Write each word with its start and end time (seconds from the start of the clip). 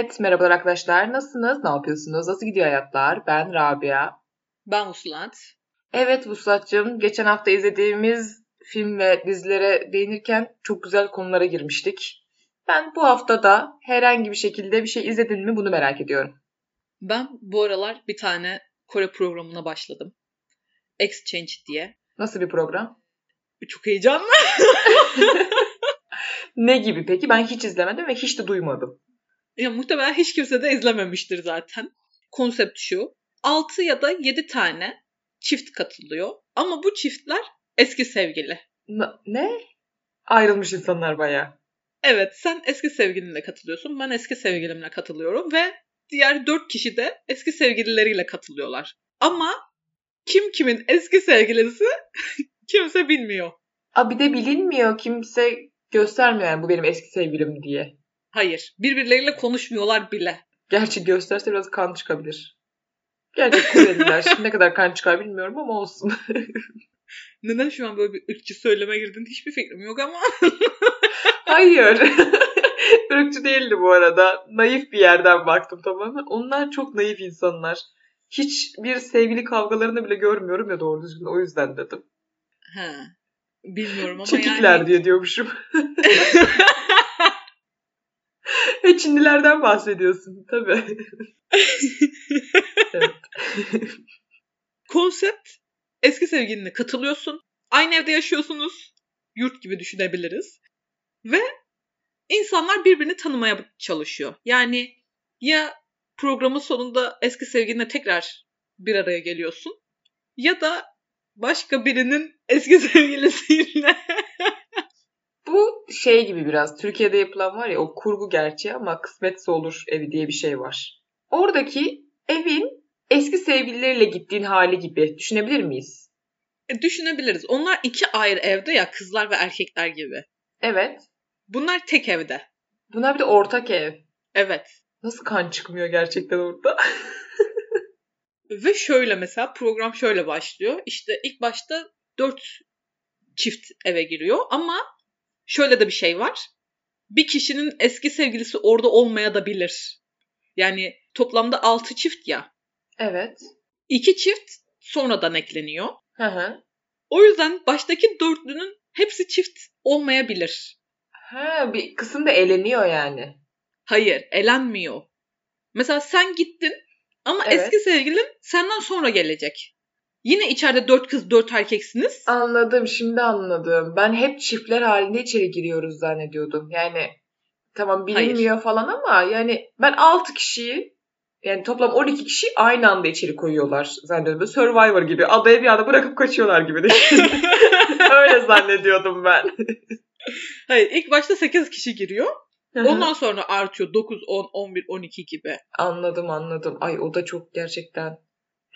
Evet, 0.00 0.20
merhabalar 0.20 0.50
arkadaşlar. 0.50 1.12
Nasılsınız? 1.12 1.64
Ne 1.64 1.70
yapıyorsunuz? 1.70 2.28
Nasıl 2.28 2.46
gidiyor 2.46 2.66
hayatlar? 2.66 3.26
Ben 3.26 3.52
Rabia. 3.52 4.10
Ben 4.66 4.86
Uslat. 4.86 5.36
Evet 5.92 6.26
Vuslat'cığım, 6.26 6.98
geçen 6.98 7.24
hafta 7.24 7.50
izlediğimiz 7.50 8.44
film 8.64 8.98
ve 8.98 9.22
dizilere 9.26 9.92
değinirken 9.92 10.56
çok 10.62 10.82
güzel 10.82 11.08
konulara 11.08 11.44
girmiştik. 11.44 12.26
Ben 12.68 12.92
bu 12.96 13.02
hafta 13.02 13.42
da 13.42 13.72
herhangi 13.82 14.30
bir 14.30 14.36
şekilde 14.36 14.82
bir 14.82 14.88
şey 14.88 15.08
izledin 15.08 15.44
mi 15.44 15.56
bunu 15.56 15.70
merak 15.70 16.00
ediyorum. 16.00 16.34
Ben 17.00 17.28
bu 17.40 17.62
aralar 17.62 18.02
bir 18.08 18.16
tane 18.16 18.60
Kore 18.86 19.10
programına 19.12 19.64
başladım. 19.64 20.14
Exchange 20.98 21.52
diye. 21.68 21.96
Nasıl 22.18 22.40
bir 22.40 22.48
program? 22.48 23.02
Çok 23.68 23.86
heyecanlı. 23.86 24.28
ne 26.56 26.78
gibi 26.78 27.06
peki? 27.06 27.28
Ben 27.28 27.46
hiç 27.46 27.64
izlemedim 27.64 28.06
ve 28.06 28.14
hiç 28.14 28.38
de 28.38 28.46
duymadım. 28.46 29.00
Ya 29.56 29.70
muhtemelen 29.70 30.14
hiç 30.14 30.34
kimse 30.34 30.62
de 30.62 30.72
izlememiştir 30.72 31.42
zaten. 31.42 31.90
Konsept 32.30 32.78
şu. 32.78 33.14
6 33.42 33.82
ya 33.82 34.02
da 34.02 34.10
7 34.10 34.46
tane 34.46 35.02
çift 35.40 35.72
katılıyor. 35.72 36.30
Ama 36.54 36.82
bu 36.82 36.94
çiftler 36.94 37.42
eski 37.78 38.04
sevgili. 38.04 38.58
Ne? 39.26 39.50
Ayrılmış 40.24 40.72
insanlar 40.72 41.18
bayağı. 41.18 41.60
Evet 42.02 42.32
sen 42.36 42.62
eski 42.66 42.90
sevgilinle 42.90 43.42
katılıyorsun. 43.42 44.00
Ben 44.00 44.10
eski 44.10 44.36
sevgilimle 44.36 44.90
katılıyorum 44.90 45.52
ve 45.52 45.74
diğer 46.10 46.46
4 46.46 46.68
kişi 46.68 46.96
de 46.96 47.18
eski 47.28 47.52
sevgilileriyle 47.52 48.26
katılıyorlar. 48.26 48.96
Ama 49.20 49.52
kim 50.26 50.52
kimin 50.52 50.84
eski 50.88 51.20
sevgilisi 51.20 51.84
kimse 52.68 53.08
bilmiyor. 53.08 53.52
Aa, 53.94 54.10
bir 54.10 54.18
de 54.18 54.32
bilinmiyor. 54.32 54.98
Kimse 54.98 55.58
göstermiyor 55.90 56.50
yani 56.50 56.62
bu 56.62 56.68
benim 56.68 56.84
eski 56.84 57.08
sevgilim 57.08 57.62
diye. 57.62 57.99
Hayır. 58.30 58.74
Birbirleriyle 58.78 59.36
konuşmuyorlar 59.36 60.12
bile. 60.12 60.40
Gerçi 60.70 61.04
gösterse 61.04 61.50
biraz 61.50 61.70
kan 61.70 61.94
çıkabilir. 61.94 62.60
Gerçi 63.36 63.72
Koreliler 63.72 64.22
şimdi 64.22 64.42
ne 64.42 64.50
kadar 64.50 64.74
kan 64.74 64.94
çıkar 64.94 65.20
bilmiyorum 65.20 65.58
ama 65.58 65.80
olsun. 65.80 66.12
Neden 67.42 67.68
şu 67.68 67.88
an 67.88 67.96
böyle 67.96 68.12
bir 68.12 68.34
ırkçı 68.34 68.54
söyleme 68.54 68.98
girdin 68.98 69.24
hiçbir 69.28 69.52
fikrim 69.52 69.80
yok 69.80 70.00
ama. 70.00 70.18
Hayır. 71.46 72.00
Irkçı 73.10 73.44
değildi 73.44 73.78
bu 73.80 73.92
arada. 73.92 74.46
Naif 74.50 74.92
bir 74.92 74.98
yerden 74.98 75.46
baktım 75.46 75.80
tamamen. 75.82 76.24
Onlar 76.26 76.70
çok 76.70 76.94
naif 76.94 77.20
insanlar. 77.20 77.78
Hiçbir 78.30 78.96
sevgili 78.96 79.44
kavgalarını 79.44 80.04
bile 80.04 80.14
görmüyorum 80.14 80.70
ya 80.70 80.80
doğru 80.80 81.02
düzgün. 81.02 81.26
O 81.26 81.40
yüzden 81.40 81.76
dedim. 81.76 82.02
He. 82.74 82.90
Bilmiyorum 83.64 84.16
ama 84.16 84.26
Çekikler 84.26 84.78
yani... 84.78 84.86
diye 84.86 85.04
diyormuşum. 85.04 85.48
Çinlilerden 88.98 89.62
bahsediyorsun 89.62 90.46
tabii. 90.50 90.84
evet. 92.94 93.14
Konsept 94.88 95.48
eski 96.02 96.26
sevgiline 96.26 96.72
katılıyorsun. 96.72 97.40
Aynı 97.70 97.94
evde 97.94 98.12
yaşıyorsunuz. 98.12 98.94
Yurt 99.36 99.62
gibi 99.62 99.78
düşünebiliriz. 99.78 100.60
Ve 101.24 101.40
insanlar 102.28 102.84
birbirini 102.84 103.16
tanımaya 103.16 103.72
çalışıyor. 103.78 104.34
Yani 104.44 104.94
ya 105.40 105.74
programın 106.16 106.58
sonunda 106.58 107.18
eski 107.22 107.46
sevgiline 107.46 107.88
tekrar 107.88 108.46
bir 108.78 108.94
araya 108.94 109.18
geliyorsun 109.18 109.80
ya 110.36 110.60
da 110.60 110.86
başka 111.36 111.84
birinin 111.84 112.40
eski 112.48 112.78
sevgilisiyle 112.88 113.96
Bu 115.52 115.86
şey 115.92 116.26
gibi 116.26 116.46
biraz 116.46 116.76
Türkiye'de 116.76 117.16
yapılan 117.16 117.56
var 117.56 117.68
ya 117.68 117.80
o 117.80 117.94
kurgu 117.94 118.30
gerçeği 118.30 118.74
ama 118.74 119.00
kısmetse 119.00 119.50
olur 119.50 119.84
evi 119.88 120.12
diye 120.12 120.28
bir 120.28 120.32
şey 120.32 120.60
var. 120.60 121.02
Oradaki 121.30 122.04
evin 122.28 122.84
eski 123.10 123.38
sevgilileriyle 123.38 124.04
gittiğin 124.04 124.42
hali 124.42 124.78
gibi 124.78 125.18
düşünebilir 125.18 125.62
miyiz? 125.62 126.10
E, 126.68 126.82
düşünebiliriz. 126.82 127.44
Onlar 127.48 127.80
iki 127.82 128.06
ayrı 128.06 128.40
evde 128.40 128.72
ya 128.72 128.90
kızlar 128.90 129.30
ve 129.30 129.34
erkekler 129.34 129.86
gibi. 129.86 130.24
Evet. 130.60 131.00
Bunlar 131.48 131.86
tek 131.86 132.08
evde. 132.08 132.42
Bunlar 132.92 133.14
bir 133.14 133.18
de 133.18 133.24
ortak 133.24 133.70
ev. 133.70 133.92
Evet. 134.34 134.66
Nasıl 135.02 135.24
kan 135.24 135.50
çıkmıyor 135.50 135.86
gerçekten 135.86 136.38
orada? 136.38 136.76
Ve 138.50 138.74
şöyle 138.74 139.14
mesela 139.14 139.52
program 139.52 139.94
şöyle 139.94 140.26
başlıyor. 140.26 140.82
İşte 140.86 141.20
ilk 141.24 141.40
başta 141.40 141.88
dört 142.18 142.42
çift 143.36 143.66
eve 143.84 144.02
giriyor 144.02 144.38
ama 144.50 144.76
şöyle 145.50 145.80
de 145.80 145.86
bir 145.86 145.92
şey 145.92 146.18
var. 146.18 146.40
Bir 147.10 147.26
kişinin 147.26 147.72
eski 147.80 148.10
sevgilisi 148.10 148.58
orada 148.58 148.88
olmaya 148.88 149.34
da 149.34 149.46
bilir. 149.46 150.00
Yani 150.56 150.94
toplamda 151.14 151.62
altı 151.62 151.94
çift 151.94 152.28
ya. 152.28 152.52
Evet. 152.98 153.38
İki 153.88 154.16
çift 154.16 154.50
sonradan 154.80 155.34
ekleniyor. 155.34 155.88
Hı 156.12 156.24
hı. 156.24 156.64
O 157.10 157.24
yüzden 157.24 157.66
baştaki 157.66 158.06
dörtlünün 158.20 158.76
hepsi 158.92 159.28
çift 159.28 159.58
olmayabilir. 159.84 160.80
Ha, 161.10 161.70
bir 161.74 161.94
kısım 161.94 162.26
da 162.26 162.30
eleniyor 162.30 162.86
yani. 162.86 163.34
Hayır, 163.84 164.24
elenmiyor. 164.30 165.02
Mesela 165.74 166.00
sen 166.00 166.34
gittin 166.34 166.72
ama 167.24 167.44
Evet. 167.46 167.60
eski 167.60 167.78
sevgilin 167.78 168.26
senden 168.40 168.80
sonra 168.80 169.08
gelecek. 169.08 169.76
Yine 170.24 170.48
içeride 170.48 170.88
dört 170.88 171.06
kız 171.06 171.30
dört 171.30 171.52
erkeksiniz. 171.52 172.24
Anladım, 172.26 172.86
şimdi 172.86 173.20
anladım. 173.20 173.94
Ben 173.96 174.14
hep 174.14 174.40
çiftler 174.40 174.82
halinde 174.82 175.22
içeri 175.22 175.50
giriyoruz 175.50 175.98
zannediyordum. 175.98 176.70
Yani 176.70 177.06
tamam 177.74 178.06
bilinmiyor 178.06 178.60
falan 178.60 178.88
ama 178.88 179.22
yani 179.22 179.64
ben 179.80 179.92
6 179.92 180.34
kişiyi 180.34 180.96
yani 181.44 181.62
toplam 181.62 181.90
12 181.90 182.24
kişi 182.24 182.46
aynı 182.56 182.90
anda 182.90 183.08
içeri 183.08 183.36
koyuyorlar 183.36 183.84
zannediyordum. 184.04 184.40
Böyle 184.40 184.50
Survivor 184.50 185.02
gibi. 185.02 185.26
Adaya 185.26 185.62
bir 185.62 185.66
anda 185.66 185.86
bırakıp 185.86 186.18
kaçıyorlar 186.18 186.60
gibi. 186.60 186.82
düşün. 186.82 187.18
Öyle 188.16 188.40
zannediyordum 188.40 189.24
ben. 189.24 189.50
Hayır 190.68 190.90
ilk 190.90 191.10
başta 191.10 191.36
8 191.36 191.70
kişi 191.70 191.94
giriyor. 191.94 192.26
Ondan 192.76 193.12
sonra 193.12 193.48
artıyor 193.48 193.94
9, 193.94 194.18
10, 194.26 194.46
11, 194.52 194.84
12 194.88 195.24
gibi. 195.24 195.56
Anladım 195.78 196.30
anladım. 196.30 196.78
Ay 196.80 196.98
o 197.00 197.14
da 197.14 197.24
çok 197.24 197.54
gerçekten 197.54 198.18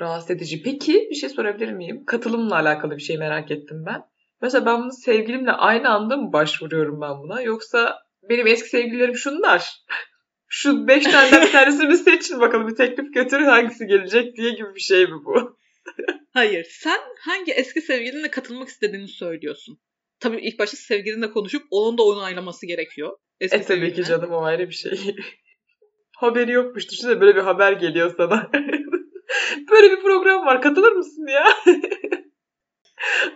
rahatsız 0.00 0.30
edici. 0.30 0.62
Peki 0.62 1.08
bir 1.10 1.14
şey 1.14 1.28
sorabilir 1.28 1.72
miyim? 1.72 2.04
Katılımla 2.06 2.54
alakalı 2.54 2.96
bir 2.96 3.02
şey 3.02 3.18
merak 3.18 3.50
ettim 3.50 3.84
ben. 3.86 4.02
Mesela 4.42 4.66
ben 4.66 4.82
bunu 4.82 4.92
sevgilimle 4.92 5.52
aynı 5.52 5.88
anda 5.88 6.16
mı 6.16 6.32
başvuruyorum 6.32 7.00
ben 7.00 7.18
buna? 7.22 7.42
Yoksa 7.42 7.98
benim 8.30 8.46
eski 8.46 8.68
sevgililerim 8.68 9.16
şunlar. 9.16 9.70
Şu 10.48 10.88
beş 10.88 11.04
taneden 11.04 11.46
bir 11.46 11.52
tanesini 11.52 11.96
seçin 11.96 12.40
bakalım 12.40 12.68
bir 12.68 12.74
teklif 12.76 13.14
götürün 13.14 13.44
hangisi 13.44 13.86
gelecek 13.86 14.36
diye 14.36 14.50
gibi 14.50 14.74
bir 14.74 14.80
şey 14.80 15.06
mi 15.06 15.24
bu? 15.24 15.58
Hayır 16.32 16.66
sen 16.70 17.00
hangi 17.20 17.52
eski 17.52 17.80
sevgilinle 17.80 18.30
katılmak 18.30 18.68
istediğini 18.68 19.08
söylüyorsun. 19.08 19.78
Tabii 20.20 20.36
ilk 20.40 20.58
başta 20.58 20.76
sevgilinle 20.76 21.30
konuşup 21.30 21.62
onun 21.70 21.98
da 21.98 22.02
onaylaması 22.02 22.66
gerekiyor. 22.66 23.16
Eski 23.40 23.56
E 23.56 23.62
tabii 23.62 23.80
ki 23.80 23.86
sevgiline. 23.86 24.06
canım 24.06 24.32
o 24.32 24.42
ayrı 24.44 24.68
bir 24.68 24.74
şey. 24.74 25.16
Haberi 26.16 26.52
yokmuş. 26.52 26.90
Düşünsene 26.90 27.20
böyle 27.20 27.36
bir 27.36 27.40
haber 27.40 27.72
geliyor 27.72 28.14
sana. 28.16 28.50
böyle 29.70 29.90
bir 29.96 30.02
program 30.02 30.46
var. 30.46 30.62
Katılır 30.62 30.92
mısın 30.92 31.26
ya? 31.26 31.46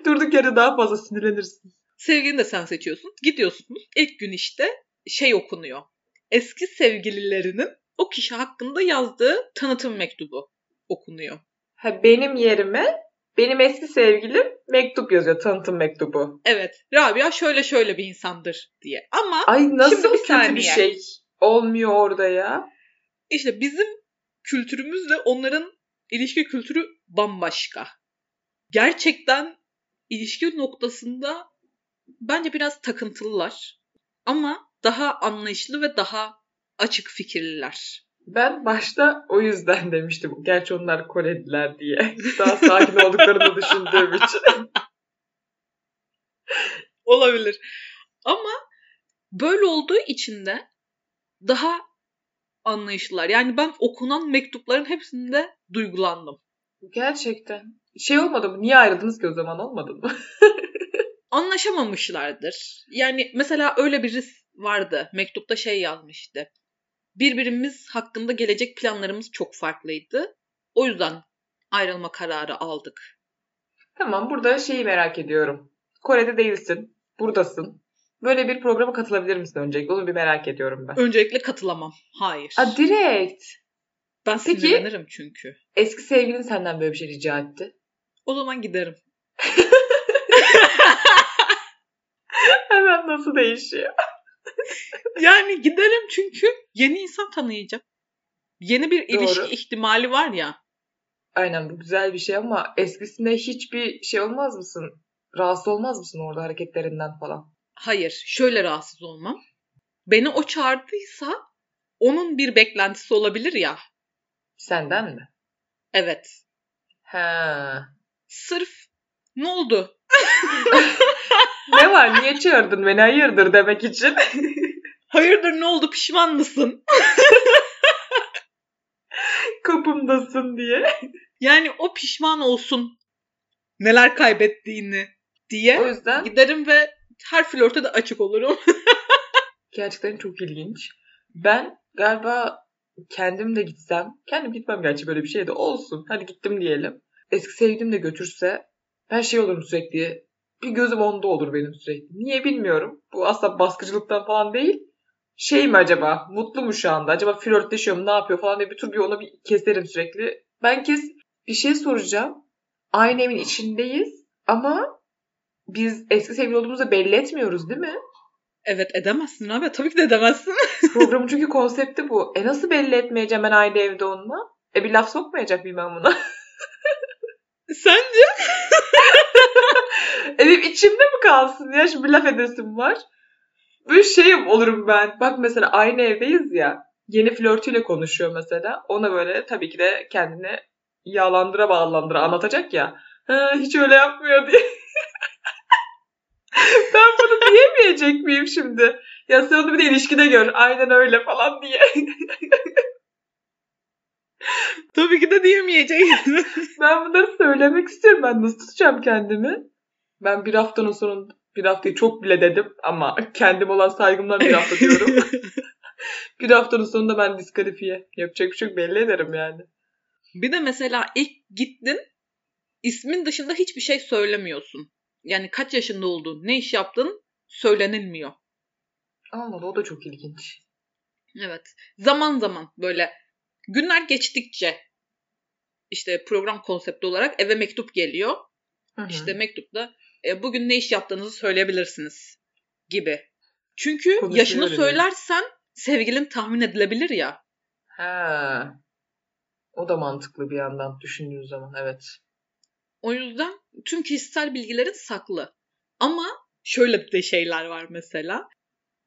Durduk 0.04 0.34
yere 0.34 0.56
daha 0.56 0.76
fazla 0.76 0.97
sinirlenirsin. 0.97 1.72
Sevgilini 1.97 2.38
de 2.38 2.44
sen 2.44 2.65
seçiyorsun. 2.65 3.15
Gidiyorsunuz. 3.22 3.88
İlk 3.97 4.19
gün 4.19 4.32
işte 4.32 4.69
şey 5.06 5.34
okunuyor. 5.34 5.82
Eski 6.31 6.66
sevgililerinin 6.66 7.69
o 7.98 8.09
kişi 8.09 8.34
hakkında 8.34 8.82
yazdığı 8.82 9.53
tanıtım 9.54 9.97
mektubu 9.97 10.50
okunuyor. 10.88 11.39
Ha, 11.74 12.03
benim 12.03 12.36
yerime 12.36 12.97
benim 13.36 13.60
eski 13.60 13.89
sevgilim 13.89 14.47
mektup 14.68 15.13
yazıyor. 15.13 15.41
Tanıtım 15.41 15.77
mektubu. 15.77 16.41
Evet, 16.45 16.74
Rabia 16.95 17.30
şöyle 17.30 17.63
şöyle 17.63 17.98
bir 17.98 18.04
insandır 18.04 18.72
diye. 18.83 19.09
Ama 19.13 19.45
Ay 19.47 19.77
nasıl 19.77 20.03
Şimdi 20.03 20.15
bir 20.15 20.27
kötü 20.27 20.57
bir 20.57 20.60
şey 20.60 20.98
olmuyor 21.41 21.92
orada 21.95 22.28
ya. 22.28 22.65
işte 23.30 23.60
bizim 23.60 23.86
kültürümüzle 24.45 25.16
onların 25.16 25.78
ilişki 26.10 26.45
kültürü 26.45 26.87
bambaşka. 27.09 27.89
Gerçekten 28.71 29.59
ilişki 30.10 30.59
noktasında 30.59 31.49
bence 32.21 32.53
biraz 32.53 32.81
takıntılılar. 32.81 33.81
Ama 34.27 34.71
daha 34.84 35.15
anlayışlı 35.15 35.83
ve 35.83 35.97
daha 35.97 36.34
açık 36.78 37.09
fikirliler. 37.09 38.09
Ben 38.27 38.65
başta 38.65 39.27
o 39.28 39.41
yüzden 39.41 39.93
demiştim. 39.93 40.33
Gerçi 40.43 40.75
onlar 40.75 41.09
Koreliler 41.09 41.78
diye. 41.78 42.16
Daha 42.39 42.57
sakin 42.57 42.97
olduklarını 42.97 43.57
düşündüğüm 43.57 44.15
için. 44.15 44.41
Olabilir. 47.04 47.61
Ama 48.25 48.51
böyle 49.33 49.65
olduğu 49.65 49.99
için 50.07 50.47
de 50.47 50.69
daha 51.49 51.81
anlayışlılar. 52.65 53.28
Yani 53.28 53.57
ben 53.57 53.75
okunan 53.78 54.31
mektupların 54.31 54.84
hepsinde 54.84 55.58
duygulandım. 55.72 56.41
Gerçekten. 56.92 57.62
Şey 57.98 58.18
olmadı 58.18 58.48
mı? 58.48 58.62
Niye 58.62 58.76
ayrıldınız 58.76 59.18
ki 59.18 59.28
o 59.28 59.34
zaman 59.34 59.59
olmadı 59.59 59.92
mı? 59.92 60.10
Anlaşamamışlardır. 61.30 62.84
Yani 62.91 63.30
mesela 63.34 63.74
öyle 63.76 64.03
birisi 64.03 64.30
vardı. 64.54 65.10
Mektupta 65.15 65.56
şey 65.56 65.80
yazmıştı. 65.80 66.50
birbirimiz 67.16 67.88
hakkında 67.92 68.32
gelecek 68.32 68.76
planlarımız 68.76 69.30
çok 69.30 69.54
farklıydı. 69.54 70.36
O 70.74 70.86
yüzden 70.86 71.22
ayrılma 71.70 72.12
kararı 72.12 72.60
aldık. 72.60 73.00
Tamam 73.94 74.30
burada 74.30 74.59
şeyi 74.59 74.84
merak 74.84 75.18
ediyorum. 75.18 75.72
Kore'de 76.03 76.36
değilsin. 76.36 76.97
Buradasın. 77.20 77.82
Böyle 78.22 78.48
bir 78.48 78.60
programa 78.60 78.92
katılabilir 78.92 79.36
misin 79.36 79.60
öncelikle? 79.60 79.92
Onu 79.94 80.06
bir 80.06 80.12
merak 80.12 80.48
ediyorum 80.48 80.86
ben. 80.88 80.98
Öncelikle 80.98 81.38
katılamam. 81.42 81.92
Hayır. 82.18 82.53
Ha 82.56 82.76
direkt. 82.76 83.44
Ben 84.28 84.39
peki- 84.47 84.60
sinirlenirim 84.60 85.07
çünkü. 85.09 85.57
Eski 85.77 86.03
sevgilin 86.03 86.42
senden 86.42 86.80
böyle 86.80 86.92
bir 86.92 86.97
şey 86.97 87.09
rica 87.09 87.39
etti. 87.39 87.77
O 88.27 88.34
zaman 88.34 88.63
giderim. 88.63 88.95
Hemen 92.69 93.09
nasıl 93.09 93.34
değişiyor? 93.36 93.92
Yani 95.21 95.63
giderim 95.63 96.09
çünkü 96.10 96.47
yeni 96.75 96.98
insan 96.98 97.30
tanıyacağım. 97.30 97.83
Yeni 98.60 98.91
bir 98.91 99.09
Doğru. 99.09 99.22
ilişki 99.25 99.54
ihtimali 99.54 100.10
var 100.10 100.30
ya. 100.33 100.57
Aynen 101.34 101.71
bu 101.71 101.78
güzel 101.78 102.13
bir 102.13 102.19
şey 102.19 102.36
ama 102.36 102.75
eskisinde 102.77 103.34
hiçbir 103.36 104.03
şey 104.03 104.21
olmaz 104.21 104.57
mısın? 104.57 105.03
Rahatsız 105.39 105.69
olmaz 105.69 105.98
mısın 105.98 106.21
orada 106.28 106.42
hareketlerinden 106.42 107.19
falan? 107.21 107.54
Hayır, 107.75 108.22
şöyle 108.27 108.65
rahatsız 108.65 109.03
olmam. 109.03 109.41
Beni 110.07 110.28
o 110.28 110.42
çağırdıysa 110.42 111.34
onun 112.01 112.39
bir 112.39 112.54
beklentisi 112.54 113.15
olabilir 113.15 113.53
ya. 113.53 113.78
Senden 114.59 115.15
mi? 115.15 115.28
Evet. 115.93 116.43
Ha. 117.03 117.89
Sırf 118.27 118.69
ne 119.37 119.49
oldu? 119.49 119.99
Ne 121.72 121.93
var? 121.93 122.22
Niye 122.22 122.39
çağırdın 122.39 122.87
beni? 122.87 123.01
Hayırdır 123.01 123.53
demek 123.53 123.84
için. 123.84 124.16
Hayırdır 125.09 125.60
ne 125.60 125.66
oldu 125.66 125.91
pişman 125.91 126.34
mısın? 126.34 126.84
Kapımdasın 129.65 130.57
diye. 130.57 131.01
Yani 131.41 131.71
o 131.78 131.95
pişman 131.95 132.41
olsun 132.41 132.99
neler 133.81 134.16
kaybettiğini 134.16 135.09
diye 135.51 135.81
O 135.81 135.87
yüzden 135.87 136.25
giderim 136.25 136.66
ve 136.66 136.95
her 137.31 137.45
flörte 137.45 137.84
de 137.84 137.89
açık 137.89 138.21
olurum. 138.21 138.59
gerçekten 139.72 140.16
çok 140.16 140.41
ilginç. 140.41 140.91
Ben 141.34 141.78
galiba 141.95 142.67
kendim 143.10 143.56
de 143.56 143.62
gitsem, 143.62 144.09
kendim 144.27 144.53
gitmem 144.53 144.83
gerçi 144.83 145.06
böyle 145.06 145.22
bir 145.22 145.28
şey 145.28 145.47
de 145.47 145.53
olsun. 145.53 146.04
Hadi 146.09 146.27
gittim 146.27 146.60
diyelim. 146.60 147.00
Eski 147.30 147.53
sevgilim 147.53 147.92
de 147.92 147.97
götürse 147.97 148.62
ben 149.10 149.21
şey 149.21 149.41
olurum 149.41 149.62
sürekli. 149.62 150.28
Bir 150.62 150.71
gözüm 150.71 151.00
onda 151.00 151.27
olur 151.27 151.53
benim 151.53 151.74
sürekli. 151.74 152.09
Niye 152.10 152.45
bilmiyorum. 152.45 153.03
Bu 153.15 153.27
asla 153.27 153.59
baskıcılıktan 153.59 154.27
falan 154.27 154.54
değil. 154.54 154.83
Şey 155.36 155.68
mi 155.68 155.77
acaba? 155.77 156.27
Mutlu 156.30 156.62
mu 156.62 156.72
şu 156.72 156.91
anda? 156.91 157.12
Acaba 157.12 157.36
flörtleşiyor 157.36 157.97
mu? 157.97 158.06
Ne 158.06 158.10
yapıyor 158.10 158.41
falan 158.41 158.59
diye 158.59 158.71
bir 158.71 158.77
tur 158.77 158.92
bir 158.92 158.98
ona 158.98 159.21
bir 159.21 159.28
keserim 159.44 159.86
sürekli. 159.86 160.44
Ben 160.62 160.83
kes 160.83 161.01
bir 161.47 161.54
şey 161.54 161.74
soracağım. 161.74 162.34
Aynı 162.92 163.22
evin 163.22 163.36
içindeyiz 163.36 164.24
ama 164.47 165.01
biz 165.68 166.06
eski 166.10 166.34
sevgili 166.34 166.56
olduğumuzu 166.56 166.91
belli 166.91 167.15
etmiyoruz 167.15 167.68
değil 167.68 167.80
mi? 167.80 167.94
Evet 168.65 168.91
edemezsin 168.95 169.49
abi. 169.49 169.72
Tabii 169.72 169.91
ki 169.91 169.97
de 169.97 170.03
edemezsin. 170.03 170.55
Programın 170.93 171.27
çünkü 171.27 171.49
konsepti 171.49 172.09
bu. 172.09 172.33
E 172.37 172.47
nasıl 172.47 172.71
belli 172.71 172.95
etmeyeceğim 172.95 173.45
ben 173.45 173.51
aynı 173.51 173.78
evde 173.78 174.05
onunla? 174.05 174.37
E 174.77 174.84
bir 174.84 174.91
laf 174.91 175.10
sokmayacak 175.10 175.65
mıyım 175.65 175.77
ben 175.77 175.97
buna? 175.97 176.13
Sence? 177.75 178.25
e 180.39 180.39
benim 180.39 180.63
içimde 180.63 181.05
mi 181.05 181.21
kalsın 181.22 181.72
ya? 181.72 181.87
Şimdi 181.87 182.05
bir 182.05 182.13
laf 182.13 182.27
edesim 182.27 182.77
var. 182.77 182.99
Böyle 183.89 184.03
şey 184.03 184.34
olurum 184.34 184.87
ben. 184.87 185.21
Bak 185.21 185.39
mesela 185.39 185.71
aynı 185.71 186.03
evdeyiz 186.03 186.54
ya. 186.54 186.83
Yeni 187.09 187.34
flörtüyle 187.34 187.83
konuşuyor 187.83 188.33
mesela. 188.34 188.83
Ona 188.89 189.13
böyle 189.13 189.47
tabii 189.47 189.71
ki 189.71 189.78
de 189.78 190.09
kendini 190.11 190.61
yağlandıra 191.04 191.69
bağlandıra 191.69 192.22
anlatacak 192.22 192.72
ya. 192.75 192.95
Ha, 193.27 193.53
hiç 193.54 193.77
öyle 193.77 193.95
yapmıyor 193.95 194.51
diye. 194.51 194.63
ben 196.95 197.10
bunu 197.22 197.41
diyemeyecek 197.54 198.24
miyim 198.24 198.47
şimdi? 198.47 199.00
Ya 199.28 199.42
sen 199.42 199.59
onu 199.59 199.72
bir 199.72 199.78
de 199.78 199.84
ilişkide 199.84 200.27
gör. 200.27 200.50
Aynen 200.54 200.91
öyle 200.91 201.24
falan 201.24 201.62
diye. 201.62 201.80
Tabii 204.95 205.21
ki 205.21 205.30
de 205.30 205.42
diyemeyeceksin. 205.42 206.47
Ben 206.80 207.04
bunları 207.04 207.36
söylemek 207.39 207.89
istiyorum. 207.89 208.22
Ben 208.22 208.42
nasıl 208.42 208.59
tutacağım 208.59 209.00
kendimi? 209.00 209.65
Ben 210.21 210.45
bir 210.45 210.54
haftanın 210.54 210.92
sonunda 210.92 211.34
bir 211.56 211.65
haftayı 211.65 211.95
çok 211.95 212.22
bile 212.22 212.41
dedim 212.41 212.74
ama 212.83 213.16
kendim 213.34 213.71
olan 213.71 213.89
saygımdan 213.89 214.41
bir 214.41 214.53
hafta 214.53 214.77
diyorum. 214.77 215.24
bir 216.41 216.51
haftanın 216.51 216.84
sonunda 216.84 217.18
ben 217.18 217.39
diskalifiye. 217.39 218.09
Yapacak 218.16 218.53
bir 218.53 218.56
şey 218.56 218.77
belli 218.77 218.98
ederim 218.98 219.34
yani. 219.34 219.62
Bir 220.34 220.53
de 220.53 220.60
mesela 220.60 221.06
ilk 221.15 221.30
gittin 221.54 221.98
ismin 222.83 223.27
dışında 223.27 223.54
hiçbir 223.54 223.80
şey 223.80 224.01
söylemiyorsun. 224.01 224.91
Yani 225.28 225.51
kaç 225.51 225.75
yaşında 225.75 226.07
olduğun, 226.07 226.47
ne 226.47 226.59
iş 226.59 226.75
yaptığın 226.75 227.22
söylenilmiyor. 227.48 228.33
Allah 229.33 229.66
o 229.66 229.77
da 229.77 229.84
çok 229.84 230.07
ilginç. 230.07 230.63
Evet. 231.41 231.63
Zaman 231.98 232.39
zaman 232.39 232.72
böyle 232.78 233.13
günler 233.69 234.03
geçtikçe 234.03 234.80
işte 235.91 236.25
program 236.25 236.63
konsepti 236.63 237.07
olarak 237.07 237.41
eve 237.41 237.54
mektup 237.54 237.95
geliyor. 237.95 238.36
Hı 238.97 239.03
hı. 239.03 239.09
İşte 239.10 239.34
mektupta 239.34 239.95
e, 240.25 240.42
bugün 240.42 240.69
ne 240.69 240.77
iş 240.77 240.92
yaptığınızı 240.92 241.30
söyleyebilirsiniz 241.30 242.39
gibi. 242.89 243.21
Çünkü 243.77 244.21
Konuşuyor 244.21 244.39
yaşını 244.39 244.65
öyle 244.65 244.77
söylersen 244.77 245.45
sevgilin 245.75 246.25
tahmin 246.25 246.60
edilebilir 246.60 247.10
ya. 247.10 247.42
Ha. 247.86 248.75
O 249.72 249.89
da 249.89 249.97
mantıklı 249.97 250.51
bir 250.51 250.57
yandan 250.57 251.01
düşündüğün 251.01 251.47
zaman 251.47 251.72
evet. 251.77 252.04
O 253.03 253.12
yüzden 253.12 253.53
tüm 253.84 254.03
kişisel 254.03 254.54
bilgilerin 254.54 254.92
saklı. 254.92 255.54
Ama 255.98 256.26
şöyle 256.62 257.12
de 257.12 257.23
şeyler 257.23 257.64
var 257.64 257.87
mesela. 257.90 258.49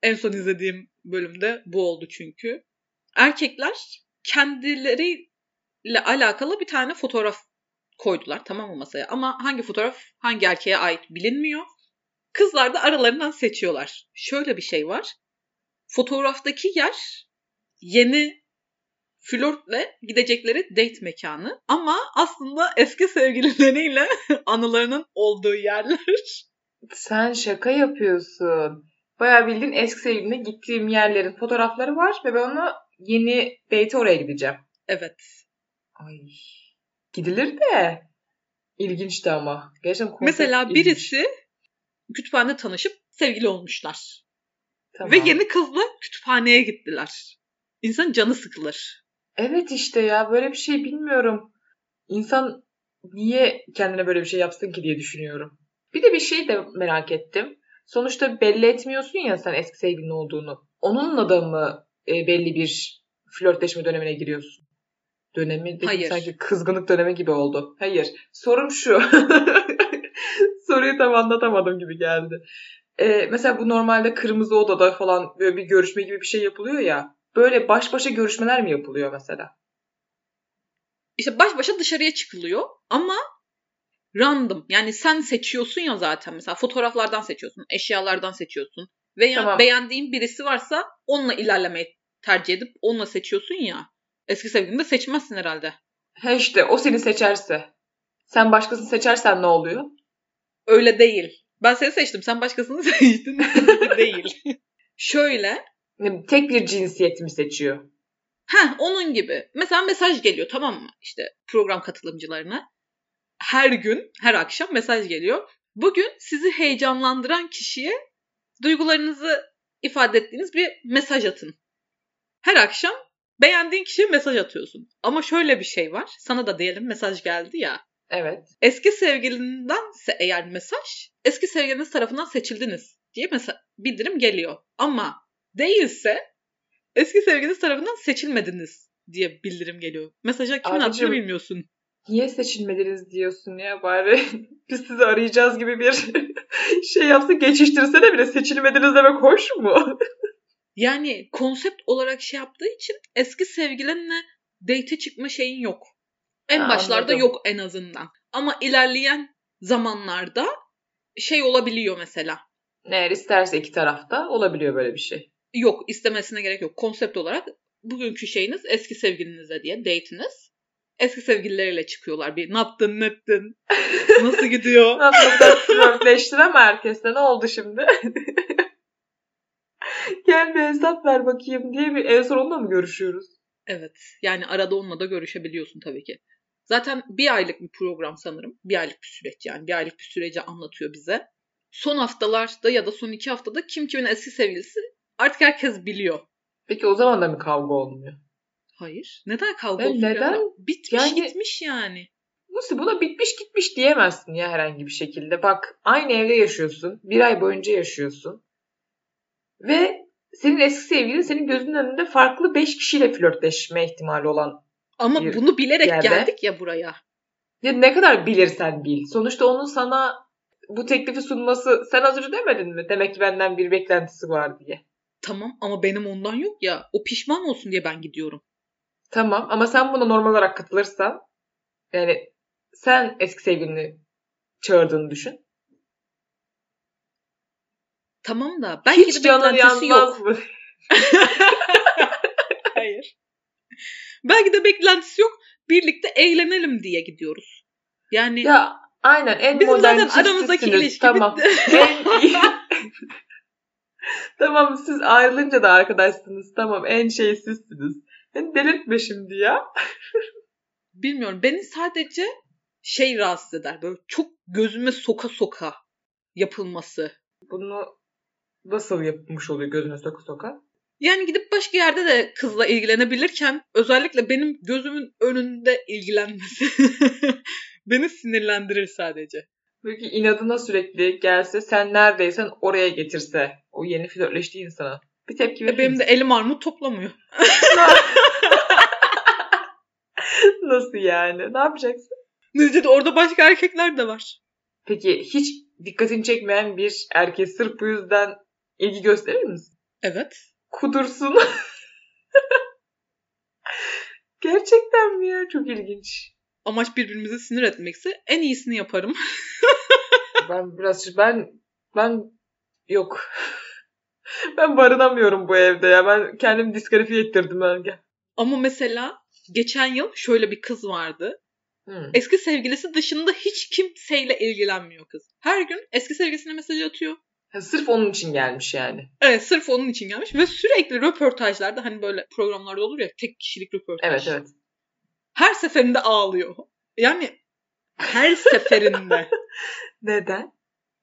En 0.01 0.15
son 0.15 0.31
izlediğim 0.31 0.89
bölümde 1.05 1.63
bu 1.65 1.89
oldu 1.89 2.07
çünkü. 2.07 2.63
Erkekler 3.15 4.03
kendileriyle 4.23 5.99
alakalı 6.05 6.59
bir 6.59 6.67
tane 6.67 6.93
fotoğraf 6.93 7.37
koydular 7.97 8.45
tamam 8.45 8.69
mı 8.69 8.75
masaya? 8.75 9.07
Ama 9.07 9.37
hangi 9.43 9.63
fotoğraf 9.63 10.01
hangi 10.17 10.45
erkeğe 10.45 10.77
ait 10.77 11.01
bilinmiyor. 11.09 11.65
Kızlar 12.33 12.73
da 12.73 12.83
aralarından 12.83 13.31
seçiyorlar. 13.31 14.05
Şöyle 14.13 14.57
bir 14.57 14.61
şey 14.61 14.87
var. 14.87 15.15
Fotoğraftaki 15.87 16.71
yer 16.75 17.27
yeni 17.81 18.40
flörtle 19.21 19.95
gidecekleri 20.07 20.69
date 20.75 20.99
mekanı. 21.01 21.61
Ama 21.67 21.97
aslında 22.15 22.69
eski 22.77 23.07
sevgilileriyle 23.07 24.07
anılarının 24.45 25.05
olduğu 25.15 25.55
yerler. 25.55 25.99
Sen 26.93 27.33
şaka 27.33 27.71
yapıyorsun. 27.71 28.91
Bayağı 29.19 29.47
bildiğin 29.47 29.71
eski 29.71 30.01
sevgilimle 30.01 30.35
gittiğim 30.35 30.87
yerlerin 30.87 31.35
fotoğrafları 31.35 31.95
var 31.95 32.15
ve 32.25 32.33
ben 32.33 32.49
ona 32.49 32.75
yeni 32.99 33.57
date'e 33.71 33.97
oraya 33.97 34.15
gideceğim. 34.15 34.55
Evet. 34.87 35.19
Ay. 35.95 36.17
Gidilir 37.13 37.59
de. 37.59 38.01
İlginçti 38.77 39.31
ama. 39.31 39.73
Gerçekten 39.83 40.15
Mesela 40.21 40.63
ilginç. 40.63 40.75
birisi 40.75 41.25
kütüphanede 42.15 42.55
tanışıp 42.55 42.93
sevgili 43.11 43.47
olmuşlar. 43.47 44.23
Tamam. 44.97 45.11
Ve 45.11 45.17
yeni 45.17 45.47
kızla 45.47 45.81
kütüphaneye 46.01 46.61
gittiler. 46.61 47.37
İnsan 47.81 48.11
canı 48.11 48.35
sıkılır. 48.35 49.03
Evet 49.41 49.71
işte 49.71 50.01
ya 50.01 50.31
böyle 50.31 50.51
bir 50.51 50.57
şey 50.57 50.83
bilmiyorum. 50.83 51.51
İnsan 52.07 52.63
niye 53.13 53.65
kendine 53.75 54.07
böyle 54.07 54.19
bir 54.19 54.25
şey 54.25 54.39
yapsın 54.39 54.71
ki 54.71 54.83
diye 54.83 54.95
düşünüyorum. 54.95 55.57
Bir 55.93 56.03
de 56.03 56.13
bir 56.13 56.19
şey 56.19 56.47
de 56.47 56.65
merak 56.75 57.11
ettim. 57.11 57.57
Sonuçta 57.85 58.41
belli 58.41 58.65
etmiyorsun 58.65 59.19
ya 59.19 59.37
sen 59.37 59.53
eski 59.53 59.77
sevgilin 59.77 60.09
olduğunu. 60.09 60.67
Onunla 60.81 61.29
da 61.29 61.41
mı 61.41 61.85
e, 62.07 62.11
belli 62.27 62.55
bir 62.55 63.01
flörtleşme 63.39 63.85
dönemine 63.85 64.13
giriyorsun? 64.13 64.65
Dönemi 65.35 65.79
Hayır. 65.85 66.09
sanki 66.09 66.37
kızgınlık 66.37 66.89
dönemi 66.89 67.15
gibi 67.15 67.31
oldu. 67.31 67.75
Hayır. 67.79 68.07
Sorum 68.33 68.71
şu. 68.71 69.01
Soruyu 70.67 70.97
tam 70.97 71.15
anlatamadım 71.15 71.79
gibi 71.79 71.97
geldi. 71.97 72.35
E, 72.97 73.27
mesela 73.31 73.59
bu 73.59 73.69
normalde 73.69 74.13
kırmızı 74.13 74.55
odada 74.55 74.91
falan 74.91 75.25
böyle 75.39 75.57
bir 75.57 75.63
görüşme 75.63 76.01
gibi 76.01 76.21
bir 76.21 76.25
şey 76.25 76.43
yapılıyor 76.43 76.79
ya. 76.79 77.15
Böyle 77.35 77.67
baş 77.67 77.93
başa 77.93 78.09
görüşmeler 78.09 78.63
mi 78.63 78.71
yapılıyor 78.71 79.11
mesela? 79.11 79.55
İşte 81.17 81.39
baş 81.39 81.57
başa 81.57 81.79
dışarıya 81.79 82.13
çıkılıyor 82.13 82.63
ama 82.89 83.15
random. 84.15 84.65
Yani 84.69 84.93
sen 84.93 85.21
seçiyorsun 85.21 85.81
ya 85.81 85.97
zaten. 85.97 86.33
Mesela 86.33 86.55
fotoğraflardan 86.55 87.21
seçiyorsun, 87.21 87.65
eşyalardan 87.69 88.31
seçiyorsun. 88.31 88.89
Veya 89.17 89.35
Tamam. 89.41 89.59
beğendiğin 89.59 90.11
birisi 90.11 90.45
varsa 90.45 90.85
onunla 91.07 91.33
ilerlemeyi 91.33 91.97
tercih 92.21 92.53
edip 92.53 92.73
onunla 92.81 93.05
seçiyorsun 93.05 93.55
ya. 93.55 93.89
Eski 94.27 94.49
sevgilini 94.49 94.79
de 94.79 94.83
seçmezsin 94.83 95.35
herhalde. 95.35 95.73
He 96.13 96.35
işte 96.35 96.65
o 96.65 96.77
seni 96.77 96.99
seçerse. 96.99 97.73
Sen 98.25 98.51
başkasını 98.51 98.87
seçersen 98.87 99.41
ne 99.41 99.45
oluyor? 99.47 99.83
Öyle 100.67 100.99
değil. 100.99 101.43
Ben 101.63 101.73
seni 101.73 101.91
seçtim. 101.91 102.23
Sen 102.23 102.41
başkasını 102.41 102.83
seçtin. 102.83 103.39
değil. 103.97 104.41
Şöyle. 104.97 105.65
Tek 106.27 106.49
bir 106.49 106.65
cinsiyet 106.65 107.21
mi 107.21 107.31
seçiyor? 107.31 107.89
Ha 108.45 108.75
onun 108.79 109.13
gibi. 109.13 109.49
Mesela 109.55 109.81
mesaj 109.81 110.21
geliyor 110.21 110.47
tamam 110.51 110.83
mı? 110.83 110.89
İşte 111.01 111.23
program 111.47 111.81
katılımcılarına. 111.81 112.69
Her 113.37 113.69
gün, 113.69 114.11
her 114.21 114.33
akşam 114.33 114.73
mesaj 114.73 115.07
geliyor. 115.07 115.49
Bugün 115.75 116.11
sizi 116.19 116.51
heyecanlandıran 116.51 117.49
kişiye 117.49 117.93
duygularınızı 118.63 119.43
ifade 119.81 120.17
ettiğiniz 120.17 120.53
bir 120.53 120.67
mesaj 120.85 121.25
atın. 121.25 121.55
Her 122.41 122.55
akşam 122.55 122.93
beğendiğin 123.41 123.83
kişiye 123.83 124.07
mesaj 124.07 124.37
atıyorsun. 124.37 124.89
Ama 125.03 125.21
şöyle 125.21 125.59
bir 125.59 125.65
şey 125.65 125.91
var. 125.91 126.09
Sana 126.19 126.47
da 126.47 126.59
diyelim 126.59 126.87
mesaj 126.87 127.23
geldi 127.23 127.57
ya. 127.57 127.81
Evet. 128.09 128.47
Eski 128.61 128.91
sevgilindense 128.91 130.17
eğer 130.19 130.47
mesaj, 130.47 131.09
eski 131.25 131.47
sevgiliniz 131.47 131.89
tarafından 131.89 132.25
seçildiniz 132.25 132.97
diye 133.13 133.27
mesela 133.31 133.61
bildirim 133.77 134.19
geliyor. 134.19 134.57
Ama 134.77 135.15
değilse 135.57 136.19
eski 136.95 137.21
sevgiliniz 137.21 137.59
tarafından 137.59 137.95
seçilmediniz 137.95 138.91
diye 139.11 139.43
bildirim 139.43 139.79
geliyor. 139.79 140.11
Mesaja 140.23 140.61
kimin 140.61 140.79
Abicim, 140.79 141.05
attığını 141.05 141.11
bilmiyorsun. 141.17 141.65
Niye 142.09 142.29
seçilmediniz 142.29 143.11
diyorsun 143.11 143.57
ya 143.57 143.83
bari 143.83 144.19
biz 144.69 144.79
sizi 144.87 145.05
arayacağız 145.05 145.57
gibi 145.59 145.79
bir 145.79 145.93
şey 146.93 147.03
yapsa 147.03 147.33
geçiştirsene 147.33 148.13
bile 148.13 148.25
seçilmediniz 148.25 148.95
demek 148.95 149.21
hoş 149.21 149.49
mu? 149.57 149.99
Yani 150.75 151.29
konsept 151.31 151.81
olarak 151.87 152.21
şey 152.21 152.39
yaptığı 152.39 152.67
için 152.75 152.95
eski 153.15 153.45
sevgilinle 153.45 154.13
date 154.67 154.97
çıkma 154.97 155.29
şeyin 155.29 155.59
yok. 155.59 155.87
En 156.49 156.59
Ha, 156.59 156.69
başlarda 156.69 157.01
anladım. 157.01 157.19
yok 157.19 157.41
en 157.45 157.57
azından. 157.57 158.07
Ama 158.31 158.55
ilerleyen 158.61 159.35
zamanlarda 159.61 160.45
şey 161.17 161.43
olabiliyor 161.43 161.97
mesela. 161.97 162.39
Eğer 162.85 163.11
isterse 163.11 163.57
iki 163.57 163.71
tarafta 163.71 164.29
olabiliyor 164.29 164.75
böyle 164.75 164.93
bir 164.93 164.99
şey. 164.99 165.30
Yok 165.53 165.89
istemesine 165.89 166.41
gerek 166.41 166.61
yok. 166.61 166.77
Konsept 166.77 167.17
olarak 167.17 167.47
bugünkü 167.83 168.27
şeyiniz 168.27 168.61
eski 168.65 168.95
sevgilinize 168.95 169.63
diye 169.63 169.79
date'iniz. 169.79 170.51
Eski 170.99 171.21
sevgilileriyle 171.21 171.85
çıkıyorlar. 171.85 172.35
Bir 172.35 172.53
ne 172.53 172.57
yaptın 172.57 172.99
ne 172.99 173.05
ettin? 173.05 173.55
Nasıl 174.23 174.45
gidiyor? 174.45 174.97
Nasıl 174.99 175.55
flörtleştireme 175.55 176.59
herkesle 176.59 177.13
ne 177.13 177.19
oldu 177.19 177.47
şimdi? 177.47 177.85
Gel 180.27 180.55
bir 180.55 180.59
hesap 180.59 181.05
ver 181.05 181.25
bakayım 181.25 181.73
diye 181.73 181.95
bir 181.95 182.05
en 182.05 182.21
son 182.21 182.37
onunla 182.37 182.57
mı 182.57 182.69
görüşüyoruz? 182.69 183.25
Evet. 183.67 183.97
Yani 184.21 184.45
arada 184.45 184.75
onunla 184.75 184.99
da 184.99 185.05
görüşebiliyorsun 185.05 185.79
tabii 185.79 186.03
ki. 186.03 186.19
Zaten 186.65 187.03
bir 187.09 187.35
aylık 187.35 187.61
bir 187.61 187.69
program 187.73 188.17
sanırım. 188.17 188.59
Bir 188.63 188.79
aylık 188.79 189.03
bir 189.03 189.07
süreç 189.07 189.45
yani. 189.45 189.67
Bir 189.67 189.77
aylık 189.77 189.99
bir 189.99 190.03
süreci 190.03 190.41
anlatıyor 190.41 190.93
bize. 190.93 191.27
Son 191.71 191.97
haftalarda 191.97 192.69
ya 192.69 192.85
da 192.85 192.91
son 192.91 193.11
iki 193.11 193.29
haftada 193.29 193.67
kim 193.67 193.87
kimin 193.87 194.05
eski 194.05 194.31
sevgilisi 194.31 194.79
artık 195.17 195.41
herkes 195.41 195.85
biliyor. 195.85 196.19
Peki 196.67 196.87
o 196.87 196.95
zaman 196.95 197.21
da 197.21 197.27
mı 197.27 197.37
kavga 197.39 197.73
olmuyor? 197.73 198.13
Hayır. 198.79 199.23
Neden 199.27 199.55
kavga 199.55 199.83
Ben 199.83 199.89
olsun? 199.89 200.01
neden? 200.01 200.39
Bitmiş 200.57 200.91
Yani- 200.93 201.15
gitmiş 201.15 201.61
yani. 201.61 202.07
Nasıl 202.49 202.77
buna 202.77 203.01
bitmiş 203.01 203.35
gitmiş 203.35 203.77
diyemezsin 203.77 204.33
ya 204.33 204.49
herhangi 204.51 204.85
bir 204.85 204.91
şekilde. 204.91 205.43
Bak 205.43 205.79
aynı 205.83 206.11
evde 206.13 206.33
yaşıyorsun. 206.33 206.99
Bir 207.03 207.19
ay 207.19 207.41
boyunca 207.41 207.73
yaşıyorsun. 207.73 208.43
Ve 209.61 210.05
senin 210.33 210.59
eski 210.59 210.87
sevgilin 210.87 211.21
senin 211.21 211.47
gözünün 211.47 211.73
önünde 211.73 212.05
farklı 212.05 212.55
beş 212.55 212.75
kişiyle 212.77 213.11
flörtleşme 213.13 213.85
ihtimali 213.85 214.27
olan. 214.27 214.65
Ama 214.99 215.21
Bir 215.21 215.35
bunu 215.35 215.57
bilerek 215.57 215.87
yerde- 215.87 216.07
geldik 216.07 216.43
ya 216.43 216.59
buraya. 216.59 216.95
Ya 217.61 217.71
ne 217.71 217.93
kadar 217.93 218.25
bilirsen 218.25 218.83
bil. 218.83 219.05
Sonuçta 219.13 219.45
onun 219.45 219.65
sana 219.65 220.15
bu 220.69 220.85
teklifi 220.85 221.21
sunması 221.21 221.83
sen 221.91 222.01
az 222.01 222.17
önce 222.17 222.31
demedin 222.31 222.75
mi? 222.75 222.85
Demek 222.89 223.13
ki 223.13 223.19
benden 223.19 223.57
bir 223.57 223.71
beklentisi 223.71 224.29
var 224.29 224.59
diye. 224.59 224.81
Tamam 225.21 225.57
ama 225.61 225.83
benim 225.83 226.07
ondan 226.07 226.35
yok 226.35 226.63
ya. 226.63 226.89
O 226.93 227.03
pişman 227.03 227.49
olsun 227.49 227.71
diye 227.71 227.83
ben 227.83 228.01
gidiyorum. 228.01 228.41
Tamam 229.11 229.47
ama 229.49 229.67
sen 229.67 229.93
buna 229.93 230.05
normal 230.05 230.31
olarak 230.31 230.57
katılırsan 230.57 231.21
yani 231.93 232.29
sen 232.73 233.15
eski 233.19 233.43
sevgilini 233.43 233.97
çağırdığını 234.61 235.11
düşün. 235.11 235.45
Tamam 238.23 238.61
da 238.61 238.81
belki 238.85 239.01
Hiç 239.07 239.23
de 239.23 239.29
beklentisi 239.29 239.85
yok. 239.87 240.19
mı? 240.19 240.37
Hayır. 242.75 243.17
Belki 244.23 244.53
de 244.53 244.63
beklentisi 244.63 245.21
yok. 245.21 245.31
Birlikte 245.69 246.07
eğlenelim 246.07 246.83
diye 246.83 247.01
gidiyoruz. 247.01 247.65
Yani 248.11 248.41
Ya 248.41 248.75
aynen 249.03 249.39
en 249.39 249.59
bizim 249.59 249.75
modern 249.75 249.97
zaten 249.99 250.23
aramızdaki 250.23 250.69
ilişki 250.69 250.99
Tamam. 250.99 251.37
bitti. 251.37 251.49
en 251.77 252.21
iyi. 252.21 252.35
tamam 254.39 254.77
siz 254.85 255.01
ayrılınca 255.01 255.63
da 255.63 255.71
arkadaşsınız. 255.71 256.53
Tamam 256.55 256.85
en 256.87 257.07
şey 257.07 257.35
sizsiniz. 257.35 257.97
Beni 258.35 258.55
delirtme 258.55 258.99
şimdi 258.99 259.35
ya. 259.35 259.63
Bilmiyorum. 260.93 261.39
Beni 261.43 261.63
sadece 261.63 262.25
şey 262.81 263.17
rahatsız 263.17 263.53
eder. 263.53 263.81
Böyle 263.81 263.97
çok 264.07 264.31
gözüme 264.47 264.91
soka 264.91 265.29
soka 265.29 265.73
yapılması. 266.35 267.11
Bunu 267.51 267.85
nasıl 268.65 269.01
yapmış 269.01 269.49
oluyor 269.49 269.71
gözüne 269.71 269.97
soka 269.97 270.21
soka? 270.21 270.61
Yani 270.99 271.25
gidip 271.25 271.51
başka 271.51 271.77
yerde 271.77 272.05
de 272.05 272.33
kızla 272.33 272.65
ilgilenebilirken 272.65 273.61
özellikle 273.75 274.29
benim 274.29 274.57
gözümün 274.61 275.15
önünde 275.21 275.83
ilgilenmesi 275.87 276.65
beni 277.85 278.09
sinirlendirir 278.09 278.87
sadece. 278.87 279.47
Böyle 279.83 280.09
inadına 280.09 280.57
sürekli 280.57 281.19
gelse 281.19 281.61
sen 281.61 281.93
neredeysen 281.93 282.49
oraya 282.61 282.89
getirse 282.89 283.51
o 283.71 283.83
yeni 283.83 284.07
flörtleştiği 284.07 284.65
insana. 284.65 285.01
Bir 285.29 285.37
tepki 285.37 285.65
verir 285.65 285.73
E 285.73 285.77
benim 285.77 285.99
de 285.99 286.03
elim 286.03 286.31
armut 286.31 286.61
toplamıyor. 286.61 287.11
Nasıl 290.63 290.97
yani? 290.97 291.53
Ne 291.53 291.59
yapacaksın? 291.59 292.17
Neticede 292.53 292.89
orada 292.89 293.15
başka 293.15 293.49
erkekler 293.49 293.97
de 293.97 294.07
var. 294.07 294.41
Peki 294.85 295.19
hiç 295.19 295.47
dikkatini 295.85 296.23
çekmeyen 296.23 296.77
bir 296.77 297.07
erkeğe 297.15 297.45
sırf 297.45 297.79
bu 297.79 297.87
yüzden 297.87 298.35
ilgi 298.79 299.01
gösterir 299.01 299.43
misin? 299.43 299.77
Evet. 300.03 300.37
Kudursun. 300.71 301.35
Gerçekten 304.41 305.17
mi 305.17 305.27
ya? 305.27 305.47
Çok 305.49 305.67
ilginç. 305.67 306.31
Amaç 306.65 306.97
birbirimizi 306.97 307.39
sinir 307.39 307.63
etmekse 307.63 308.21
en 308.27 308.41
iyisini 308.41 308.75
yaparım. 308.75 309.13
Ben 310.49 310.77
biraz 310.77 311.17
ben 311.17 311.51
ben 311.95 312.21
yok. 312.89 313.19
ben 314.57 314.77
barınamıyorum 314.77 315.47
bu 315.47 315.57
evde 315.57 315.87
ya. 315.87 316.05
Ben 316.05 316.37
kendimi 316.37 316.75
diskalifiye 316.75 317.21
ettirdim 317.21 317.61
Özge. 317.61 317.99
Ama 318.37 318.57
mesela 318.57 319.17
geçen 319.51 319.85
yıl 319.85 320.09
şöyle 320.15 320.51
bir 320.51 320.61
kız 320.61 320.87
vardı. 320.87 321.41
Hmm. 321.85 322.09
Eski 322.13 322.37
sevgilisi 322.37 322.93
dışında 322.93 323.31
hiç 323.31 323.69
kimseyle 323.69 324.39
ilgilenmiyor 324.39 325.07
kız. 325.07 325.23
Her 325.39 325.61
gün 325.61 325.87
eski 325.91 326.15
sevgilisine 326.15 326.53
mesaj 326.53 326.81
atıyor. 326.81 327.15
Ha, 327.49 327.61
Sırf 327.61 327.89
onun 327.89 328.09
için 328.09 328.33
gelmiş 328.33 328.73
yani. 328.73 329.09
Evet 329.21 329.43
sırf 329.43 329.69
onun 329.69 329.89
için 329.89 330.09
gelmiş 330.09 330.35
ve 330.35 330.47
sürekli 330.47 331.01
röportajlarda 331.01 331.85
hani 331.85 332.01
böyle 332.01 332.27
programlarda 332.35 332.81
olur 332.81 332.99
ya 332.99 333.09
tek 333.17 333.39
kişilik 333.39 333.73
röportaj. 333.73 334.11
Evet 334.11 334.27
evet. 334.27 334.47
Her 335.33 335.53
seferinde 335.53 335.99
ağlıyor. 335.99 336.55
Yani 336.97 337.39
her 337.97 338.35
seferinde. 338.35 339.29
Neden? 340.01 340.51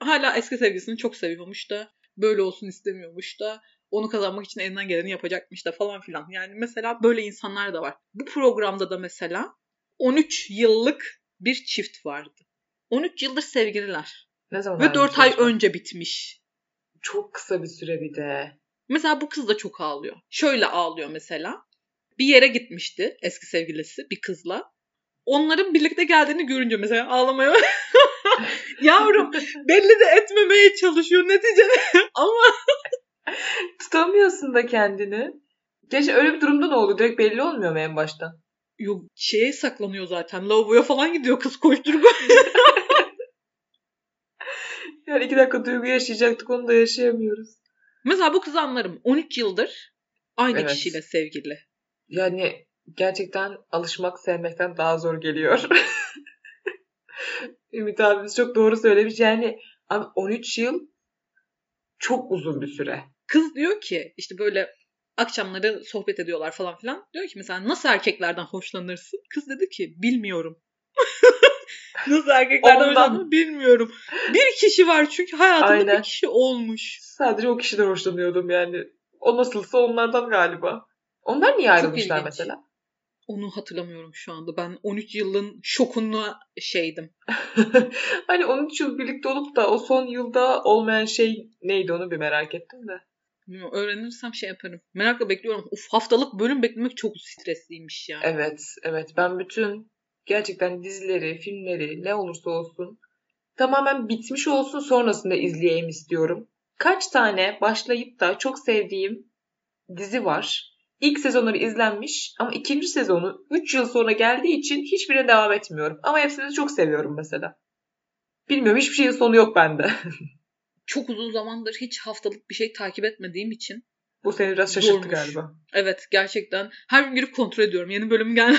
Hala 0.00 0.36
eski 0.36 0.58
sevgilisini 0.58 0.96
çok 0.96 1.16
seviyormuş 1.16 1.70
da 1.70 1.92
böyle 2.16 2.42
olsun 2.42 2.66
istemiyormuş 2.66 3.40
da 3.40 3.62
onu 3.90 4.08
kazanmak 4.08 4.44
için 4.44 4.60
elinden 4.60 4.88
geleni 4.88 5.10
yapacakmış 5.10 5.66
da 5.66 5.72
falan 5.72 6.00
filan. 6.00 6.26
Yani 6.30 6.54
mesela 6.54 7.02
böyle 7.02 7.22
insanlar 7.22 7.74
da 7.74 7.82
var. 7.82 7.94
Bu 8.14 8.24
programda 8.24 8.90
da 8.90 8.98
mesela 8.98 9.54
13 9.98 10.50
yıllık 10.50 11.22
bir 11.40 11.54
çift 11.54 12.06
vardı. 12.06 12.40
13 12.90 13.22
yıldır 13.22 13.42
sevgililer. 13.42 14.28
Ne 14.52 14.62
zaman 14.62 14.80
Ve 14.80 14.94
4 14.94 15.18
ay 15.18 15.34
önce 15.38 15.74
bitmiş. 15.74 16.42
Çok 17.00 17.34
kısa 17.34 17.62
bir 17.62 17.68
süre 17.68 18.00
bir 18.00 18.14
de. 18.14 18.58
Mesela 18.88 19.20
bu 19.20 19.28
kız 19.28 19.48
da 19.48 19.56
çok 19.56 19.80
ağlıyor. 19.80 20.16
Şöyle 20.30 20.66
ağlıyor 20.66 21.10
mesela. 21.10 21.67
Bir 22.18 22.24
yere 22.24 22.46
gitmişti 22.46 23.16
eski 23.22 23.46
sevgilisi 23.46 24.02
bir 24.10 24.20
kızla. 24.20 24.64
Onların 25.26 25.74
birlikte 25.74 26.04
geldiğini 26.04 26.46
görünce 26.46 26.76
mesela 26.76 27.08
ağlamaya 27.10 27.54
Yavrum 28.82 29.32
belli 29.68 30.00
de 30.00 30.04
etmemeye 30.22 30.74
çalışıyor 30.74 31.28
neticede. 31.28 31.72
Ama 32.14 32.54
Tutamıyorsun 33.80 34.54
da 34.54 34.66
kendini. 34.66 35.30
Gerçi 35.90 36.12
öyle 36.14 36.32
bir 36.34 36.40
durumda 36.40 36.66
ne 36.68 36.74
oldu? 36.74 36.98
Direkt 36.98 37.18
belli 37.18 37.42
olmuyor 37.42 37.72
mu 37.72 37.78
en 37.78 37.96
baştan? 37.96 38.40
yok 38.78 39.04
şeye 39.14 39.52
saklanıyor 39.52 40.06
zaten. 40.06 40.48
Lavaboya 40.48 40.82
falan 40.82 41.12
gidiyor 41.12 41.40
kız 41.40 41.56
koşturma. 41.56 42.08
Yani 45.06 45.24
iki 45.24 45.36
dakika 45.36 45.64
duygu 45.64 45.86
yaşayacaktık 45.86 46.50
onu 46.50 46.68
da 46.68 46.74
yaşayamıyoruz. 46.74 47.48
mesela 48.04 48.34
bu 48.34 48.40
kızı 48.40 48.60
anlarım. 48.60 49.00
13 49.04 49.38
yıldır 49.38 49.92
aynı 50.36 50.60
Evet. 50.60 50.70
kişiyle 50.70 51.02
sevgili. 51.02 51.58
Yani 52.08 52.66
gerçekten 52.94 53.56
alışmak 53.70 54.20
sevmekten 54.20 54.76
daha 54.76 54.98
zor 54.98 55.20
geliyor. 55.20 55.60
Ümit 57.72 58.00
abimiz 58.00 58.36
çok 58.36 58.54
doğru 58.54 58.76
söylemiş. 58.76 59.20
Yani 59.20 59.58
abi 59.88 60.06
13 60.14 60.58
yıl 60.58 60.80
çok 61.98 62.32
uzun 62.32 62.60
bir 62.60 62.66
süre. 62.66 63.04
Kız 63.26 63.54
diyor 63.54 63.80
ki 63.80 64.14
işte 64.16 64.38
böyle 64.38 64.78
Akşamları 65.18 65.84
sohbet 65.84 66.20
ediyorlar 66.20 66.50
falan 66.50 66.76
filan. 66.76 67.06
Diyor 67.14 67.26
ki 67.26 67.32
mesela 67.36 67.68
nasıl 67.68 67.88
erkeklerden 67.88 68.44
hoşlanırsın? 68.44 69.20
Kız 69.34 69.48
dedi 69.48 69.68
ki 69.68 69.94
bilmiyorum. 69.96 70.58
nasıl 72.08 72.30
erkeklerden 72.30 72.88
Ondan. 72.88 72.90
hoşlandığını 72.90 73.30
bilmiyorum. 73.30 73.92
Bir 74.34 74.60
kişi 74.60 74.86
var 74.86 75.10
çünkü 75.10 75.36
hayatında 75.36 75.70
Aynen. 75.70 75.98
bir 75.98 76.02
kişi 76.02 76.28
olmuş. 76.28 76.98
Sadece 77.00 77.48
o 77.48 77.56
kişiden 77.56 77.86
hoşlanıyordum 77.86 78.50
yani. 78.50 78.84
O 79.20 79.36
nasılsa 79.36 79.78
onlardan 79.78 80.28
galiba. 80.28 80.86
Onlar 81.22 81.58
niye 81.58 81.70
ayrılmışlar 81.70 82.16
ilginç. 82.16 82.24
mesela? 82.24 82.64
Onu 83.26 83.50
hatırlamıyorum 83.50 84.10
şu 84.14 84.32
anda. 84.32 84.56
Ben 84.56 84.78
13 84.82 85.14
yılın 85.14 85.60
şokuna 85.62 86.40
şeydim. 86.60 87.14
hani 88.26 88.46
13 88.46 88.80
yıl 88.80 88.98
birlikte 88.98 89.28
olup 89.28 89.56
da 89.56 89.70
o 89.70 89.78
son 89.78 90.06
yılda 90.06 90.62
olmayan 90.62 91.04
şey 91.04 91.50
neydi 91.62 91.92
onu 91.92 92.10
bir 92.10 92.16
merak 92.16 92.54
ettim 92.54 92.88
de. 92.88 92.92
Bilmiyorum, 93.46 93.74
Öğrenirsem 93.74 94.34
şey 94.34 94.48
yaparım. 94.48 94.80
Merakla 94.94 95.28
bekliyorum. 95.28 95.68
Uf 95.70 95.80
haftalık 95.90 96.40
bölüm 96.40 96.62
beklemek 96.62 96.96
çok 96.96 97.12
stresliymiş 97.18 98.08
ya. 98.08 98.20
Evet, 98.22 98.60
evet. 98.82 99.10
Ben 99.16 99.38
bütün 99.38 99.92
gerçekten 100.26 100.84
dizileri, 100.84 101.38
filmleri 101.38 102.04
ne 102.04 102.14
olursa 102.14 102.50
olsun 102.50 102.98
tamamen 103.56 104.08
bitmiş 104.08 104.48
olsun 104.48 104.80
sonrasında 104.80 105.34
izleyeyim 105.34 105.88
istiyorum. 105.88 106.48
Kaç 106.78 107.08
tane 107.08 107.58
başlayıp 107.60 108.20
da 108.20 108.38
çok 108.38 108.58
sevdiğim 108.58 109.32
dizi 109.96 110.24
var. 110.24 110.67
İlk 111.00 111.18
sezonları 111.18 111.56
izlenmiş 111.56 112.34
ama 112.40 112.52
ikinci 112.52 112.88
sezonu 112.88 113.46
3 113.50 113.74
yıl 113.74 113.86
sonra 113.86 114.12
geldiği 114.12 114.56
için 114.56 114.82
hiçbirine 114.82 115.28
devam 115.28 115.52
etmiyorum. 115.52 115.98
Ama 116.02 116.18
hepsini 116.18 116.52
çok 116.52 116.70
seviyorum 116.70 117.16
mesela. 117.16 117.58
Bilmiyorum 118.48 118.80
hiçbir 118.80 118.94
şeyin 118.94 119.10
sonu 119.10 119.36
yok 119.36 119.56
bende. 119.56 119.90
Çok 120.86 121.10
uzun 121.10 121.30
zamandır 121.30 121.76
hiç 121.80 122.00
haftalık 122.00 122.50
bir 122.50 122.54
şey 122.54 122.72
takip 122.72 123.04
etmediğim 123.04 123.50
için. 123.50 123.84
Bu 124.24 124.32
seni 124.32 124.52
biraz 124.52 124.74
şaşırttı 124.74 124.94
Zormuş. 124.94 125.10
galiba. 125.10 125.54
Evet 125.72 126.06
gerçekten 126.10 126.70
her 126.88 127.04
gün 127.04 127.14
girip 127.14 127.34
kontrol 127.34 127.64
ediyorum. 127.64 127.90
Yeni 127.90 128.10
bölüm 128.10 128.34
gel. 128.34 128.58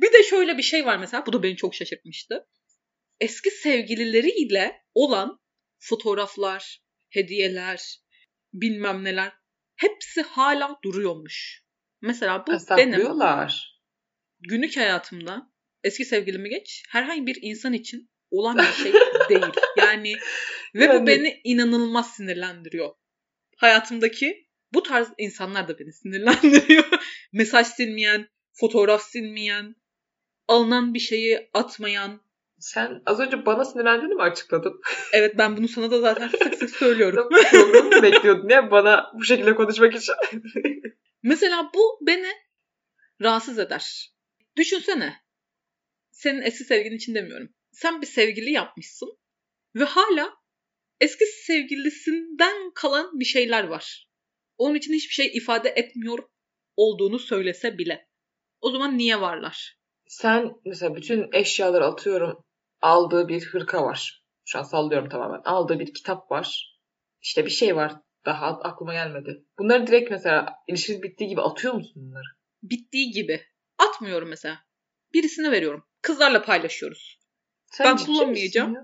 bir 0.00 0.12
de 0.12 0.22
şöyle 0.30 0.58
bir 0.58 0.62
şey 0.62 0.86
var 0.86 0.98
mesela. 0.98 1.26
Bu 1.26 1.32
da 1.32 1.42
beni 1.42 1.56
çok 1.56 1.74
şaşırtmıştı. 1.74 2.46
Eski 3.20 3.50
sevgilileriyle 3.50 4.82
olan 4.94 5.40
fotoğraflar, 5.78 6.82
hediyeler, 7.10 8.00
bilmem 8.52 9.04
neler 9.04 9.32
hepsi 9.76 10.22
hala 10.22 10.78
duruyormuş. 10.84 11.62
Mesela 12.00 12.44
bu 12.46 12.52
benim 12.76 13.00
günlük 14.40 14.76
hayatımda 14.76 15.52
eski 15.84 16.04
sevgilimi 16.04 16.48
geç 16.48 16.84
herhangi 16.88 17.26
bir 17.26 17.38
insan 17.42 17.72
için 17.72 18.10
olan 18.30 18.58
bir 18.58 18.82
şey 18.82 18.92
değil. 19.28 19.52
Yani 19.76 20.16
ve 20.74 20.84
Yani- 20.84 21.02
bu 21.02 21.06
beni 21.06 21.40
inanılmaz 21.44 22.14
sinirlendiriyor. 22.14 22.94
Hayatımdaki 23.56 24.46
bu 24.72 24.82
tarz 24.82 25.08
insanlar 25.18 25.68
da 25.68 25.78
beni 25.78 25.92
sinirlendiriyor. 25.92 26.84
Mesaj 27.32 27.66
silmeyen, 27.66 28.28
fotoğraf 28.52 29.02
silmeyen, 29.02 29.74
alınan 30.48 30.94
bir 30.94 30.98
şeyi 31.00 31.50
atmayan. 31.54 32.25
Sen 32.58 33.02
az 33.06 33.20
önce 33.20 33.46
bana 33.46 33.64
sinirlendiğini 33.64 34.14
mi 34.14 34.22
açıkladın? 34.22 34.80
Evet 35.12 35.34
ben 35.38 35.56
bunu 35.56 35.68
sana 35.68 35.90
da 35.90 36.00
zaten 36.00 36.28
sık 36.28 36.54
sık 36.54 36.70
söylüyorum. 36.70 37.28
Programı 37.50 37.96
mı 37.96 38.02
bekliyordun 38.02 38.48
ya 38.48 38.70
bana 38.70 39.12
bu 39.14 39.24
şekilde 39.24 39.54
konuşmak 39.54 39.94
için? 39.94 40.14
Mesela 41.22 41.70
bu 41.74 41.98
beni 42.06 42.28
rahatsız 43.22 43.58
eder. 43.58 44.12
Düşünsene. 44.56 45.16
Senin 46.10 46.42
eski 46.42 46.64
sevgilin 46.64 46.96
için 46.96 47.14
demiyorum. 47.14 47.48
Sen 47.72 48.02
bir 48.02 48.06
sevgili 48.06 48.50
yapmışsın 48.50 49.18
ve 49.74 49.84
hala 49.84 50.32
eski 51.00 51.26
sevgilisinden 51.26 52.70
kalan 52.74 53.20
bir 53.20 53.24
şeyler 53.24 53.64
var. 53.64 54.10
Onun 54.58 54.74
için 54.74 54.94
hiçbir 54.94 55.14
şey 55.14 55.26
ifade 55.26 55.68
etmiyor 55.68 56.18
olduğunu 56.76 57.18
söylese 57.18 57.78
bile. 57.78 58.08
O 58.60 58.70
zaman 58.70 58.98
niye 58.98 59.20
varlar? 59.20 59.78
Sen 60.06 60.52
mesela 60.64 60.96
bütün 60.96 61.28
eşyaları 61.32 61.84
atıyorum 61.84 62.45
aldığı 62.86 63.28
bir 63.28 63.46
hırka 63.46 63.82
var. 63.82 64.24
Şu 64.44 64.58
an 64.58 64.62
sallıyorum 64.62 65.08
tamamen. 65.08 65.40
Aldığı 65.44 65.78
bir 65.78 65.94
kitap 65.94 66.30
var. 66.30 66.78
İşte 67.22 67.44
bir 67.44 67.50
şey 67.50 67.76
var. 67.76 67.92
Daha 68.24 68.46
aklıma 68.46 68.92
gelmedi. 68.92 69.44
Bunları 69.58 69.86
direkt 69.86 70.10
mesela 70.10 70.54
ilişkiniz 70.68 71.02
bittiği 71.02 71.30
gibi 71.30 71.42
atıyor 71.42 71.74
musun 71.74 72.02
bunları? 72.08 72.26
Bittiği 72.62 73.10
gibi. 73.10 73.42
Atmıyorum 73.78 74.28
mesela. 74.28 74.58
Birisine 75.14 75.50
veriyorum. 75.50 75.84
Kızlarla 76.02 76.42
paylaşıyoruz. 76.42 77.20
Sen 77.66 77.86
Ben 77.86 77.96
kullanmayacağım. 77.96 78.74